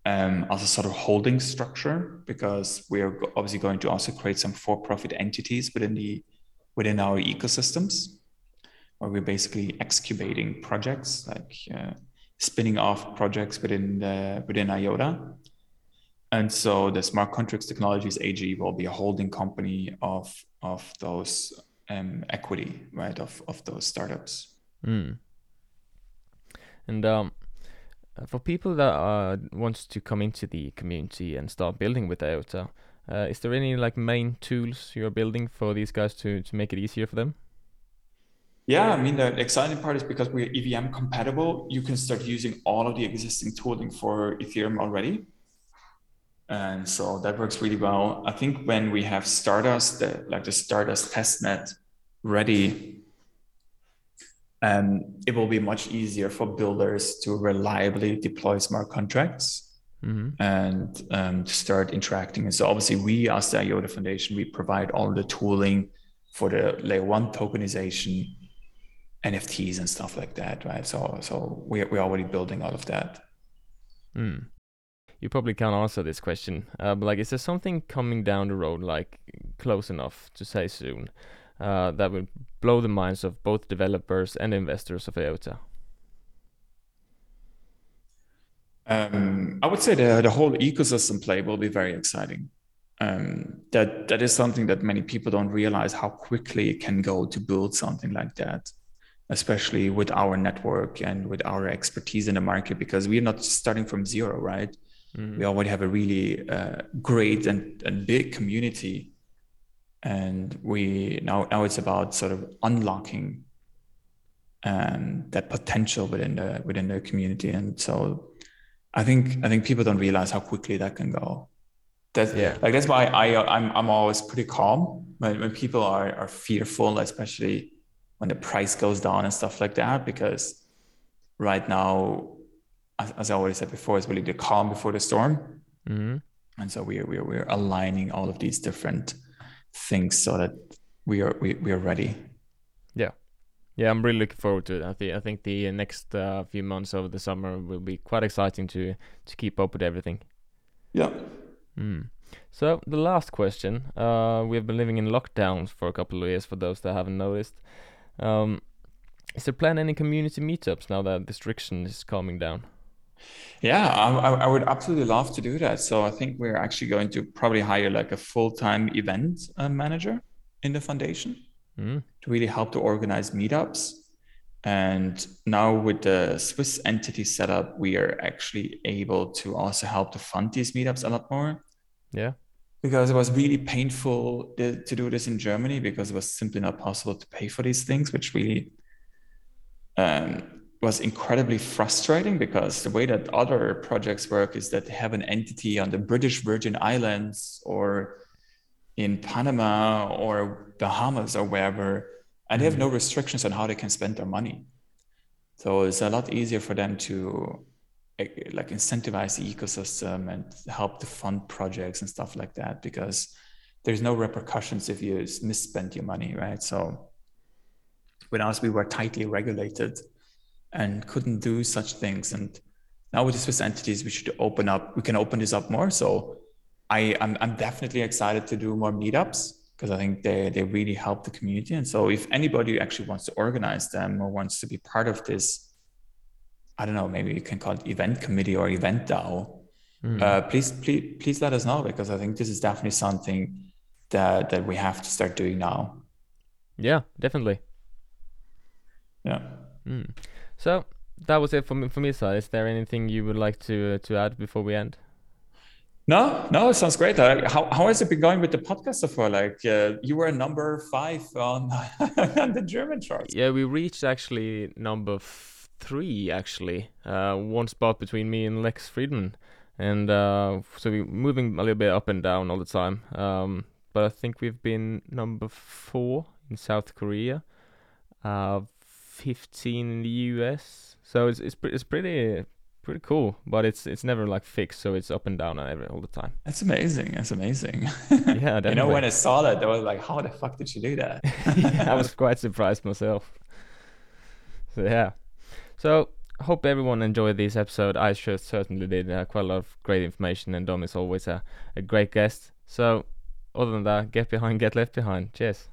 [0.07, 4.38] um, as a sort of holding structure because we are obviously going to also create
[4.38, 6.22] some for-profit entities within the
[6.76, 8.16] within our ecosystems
[8.98, 11.92] where we're basically excubating projects, like uh,
[12.38, 15.34] spinning off projects within the, within IOTA,
[16.32, 21.52] and so the Smart Contracts Technologies AG will be a holding company of of those
[21.88, 24.57] um, equity, right, of of those startups.
[24.84, 25.18] Mm.
[26.88, 27.32] And um,
[28.26, 32.68] for people that uh, wants to come into the community and start building with IOTA,
[33.10, 36.72] uh, is there any like main tools you're building for these guys to to make
[36.72, 37.34] it easier for them?
[38.66, 42.62] Yeah, I mean the exciting part is because we're EVM compatible, you can start using
[42.64, 45.26] all of the existing tooling for Ethereum already.
[46.48, 48.22] And so that works really well.
[48.26, 51.74] I think when we have Stardust, the, like the Stardust testnet
[52.22, 53.03] ready,
[54.64, 54.86] um,
[55.26, 59.70] it will be much easier for builders to reliably deploy smart contracts
[60.04, 60.42] Mm-hmm.
[60.42, 62.44] and um, to start interacting.
[62.44, 65.88] And so obviously we as the IOTA Foundation, we provide all the tooling
[66.34, 68.26] for the layer one tokenization,
[69.24, 70.86] NFTs and stuff like that, right?
[70.86, 73.22] So so we we're already building all of that.
[74.14, 74.44] Mm.
[75.20, 78.56] You probably can't answer this question, uh, but like, is there something coming down the
[78.56, 79.20] road, like
[79.58, 81.08] close enough to say soon,
[81.61, 82.26] uh, that will
[82.61, 85.59] blow the minds of both developers and investors of IOTA?
[88.86, 92.50] Um, I would say the the whole ecosystem play will be very exciting.
[93.00, 97.24] Um, that that is something that many people don't realize how quickly it can go
[97.26, 98.70] to build something like that,
[99.30, 103.86] especially with our network and with our expertise in the market, because we're not starting
[103.86, 104.76] from zero, right?
[105.16, 105.38] Mm.
[105.38, 109.13] We already have a really uh, great and, and big community,
[110.05, 113.44] and we now now it's about sort of unlocking
[114.64, 118.30] um, that potential within the within the community, and so
[118.94, 121.48] I think I think people don't realize how quickly that can go.
[122.12, 122.57] That's Yeah.
[122.62, 123.26] like that's why I
[123.57, 127.72] I'm I'm always pretty calm when, when people are are fearful, especially
[128.18, 130.62] when the price goes down and stuff like that, because
[131.38, 132.28] right now,
[132.98, 135.62] as, as I already said before, it's really the calm before the storm.
[135.86, 136.16] hmm
[136.59, 139.14] And so we're we're we're aligning all of these different
[139.74, 140.52] things so that
[141.06, 142.16] we are we, we are ready.
[142.94, 143.10] Yeah,
[143.76, 144.82] Yeah, I'm really looking forward to it.
[144.82, 148.22] I think I think the next uh, few months over the summer will be quite
[148.22, 148.94] exciting to
[149.26, 150.20] to keep up with everything.
[150.92, 151.10] Yeah.
[151.78, 152.10] Mm.
[152.50, 156.28] So the last question, uh, we have been living in lockdowns for a couple of
[156.28, 156.46] years.
[156.46, 157.60] For those that haven't noticed,
[158.18, 158.60] um,
[159.34, 162.64] is there plan any community meetups now that the restriction is calming down?
[163.62, 165.80] Yeah, I, I would absolutely love to do that.
[165.80, 170.20] So I think we're actually going to probably hire like a full-time event uh, manager
[170.62, 171.36] in the foundation
[171.76, 172.04] Mm.
[172.22, 173.94] to really help to organize meetups.
[174.62, 180.18] And now with the Swiss entity setup, we are actually able to also help to
[180.20, 181.64] fund these meetups a lot more
[182.12, 182.32] Yeah.
[182.80, 186.60] because it was really painful to to do this in Germany because it was simply
[186.60, 188.70] not possible to pay for these things, which really
[189.96, 190.42] um,
[190.85, 195.22] was incredibly frustrating because the way that other projects work is that they have an
[195.22, 198.18] entity on the British Virgin Islands or
[198.97, 201.89] in Panama or Bahamas or wherever,
[202.51, 204.66] and they have no restrictions on how they can spend their money.
[205.57, 207.64] So it's a lot easier for them to
[208.18, 213.35] eh, like incentivize the ecosystem and help to fund projects and stuff like that because
[213.85, 215.16] there's no repercussions if you
[215.51, 216.62] misspend your money, right?
[216.62, 217.11] So
[218.30, 219.99] with us, we were tightly regulated
[220.74, 222.32] and couldn't do such things.
[222.32, 222.58] And
[223.12, 225.90] now with the Swiss entities, we should open up, we can open this up more.
[225.90, 226.38] So
[226.90, 230.94] I, I'm, I'm definitely excited to do more meetups because I think they, they really
[230.94, 231.74] help the community.
[231.74, 235.24] And so if anybody actually wants to organize them or wants to be part of
[235.24, 235.72] this,
[236.76, 239.64] I don't know, maybe you can call it event committee or event DAO,
[240.04, 240.20] Mm.
[240.20, 243.72] uh, please, please, please let us know because I think this is definitely something
[244.10, 246.02] that, that we have to start doing now.
[246.76, 247.60] Yeah, definitely.
[249.24, 249.40] Yeah.
[249.86, 250.10] Mm.
[250.64, 250.86] So
[251.26, 252.38] that was it from from my side.
[252.38, 254.96] Is there anything you would like to uh, to add before we end?
[256.06, 257.18] No, no, it sounds great.
[257.18, 259.28] Uh, how, how has it been going with the podcast so far?
[259.28, 261.70] Like uh, you were number five on,
[262.40, 263.34] on the German charts.
[263.34, 266.30] Yeah, we reached actually number f- three.
[266.30, 269.34] Actually, uh, one spot between me and Lex Fridman,
[269.78, 273.02] and uh, so we're moving a little bit up and down all the time.
[273.14, 277.44] Um, but I think we've been number four in South Korea,
[278.24, 278.60] uh,
[279.14, 280.96] fifteen in the US.
[281.02, 282.44] So it's it's, pre- it's pretty
[282.82, 286.00] pretty cool, but it's it's never like fixed, so it's up and down every all
[286.00, 286.32] the time.
[286.44, 287.12] That's amazing.
[287.12, 287.88] That's amazing.
[288.10, 290.82] Yeah, you know, when I saw that, I was like, how the fuck did you
[290.82, 291.20] do that?
[291.56, 293.38] yeah, I was quite surprised myself.
[294.74, 295.10] So yeah,
[295.76, 296.08] so
[296.40, 297.96] hope everyone enjoyed this episode.
[297.96, 299.10] I sure certainly did.
[299.10, 301.42] Uh, quite a lot of great information, and Dom is always a,
[301.76, 302.50] a great guest.
[302.66, 303.04] So
[303.54, 305.32] other than that, get behind, get left behind.
[305.32, 305.68] Cheers.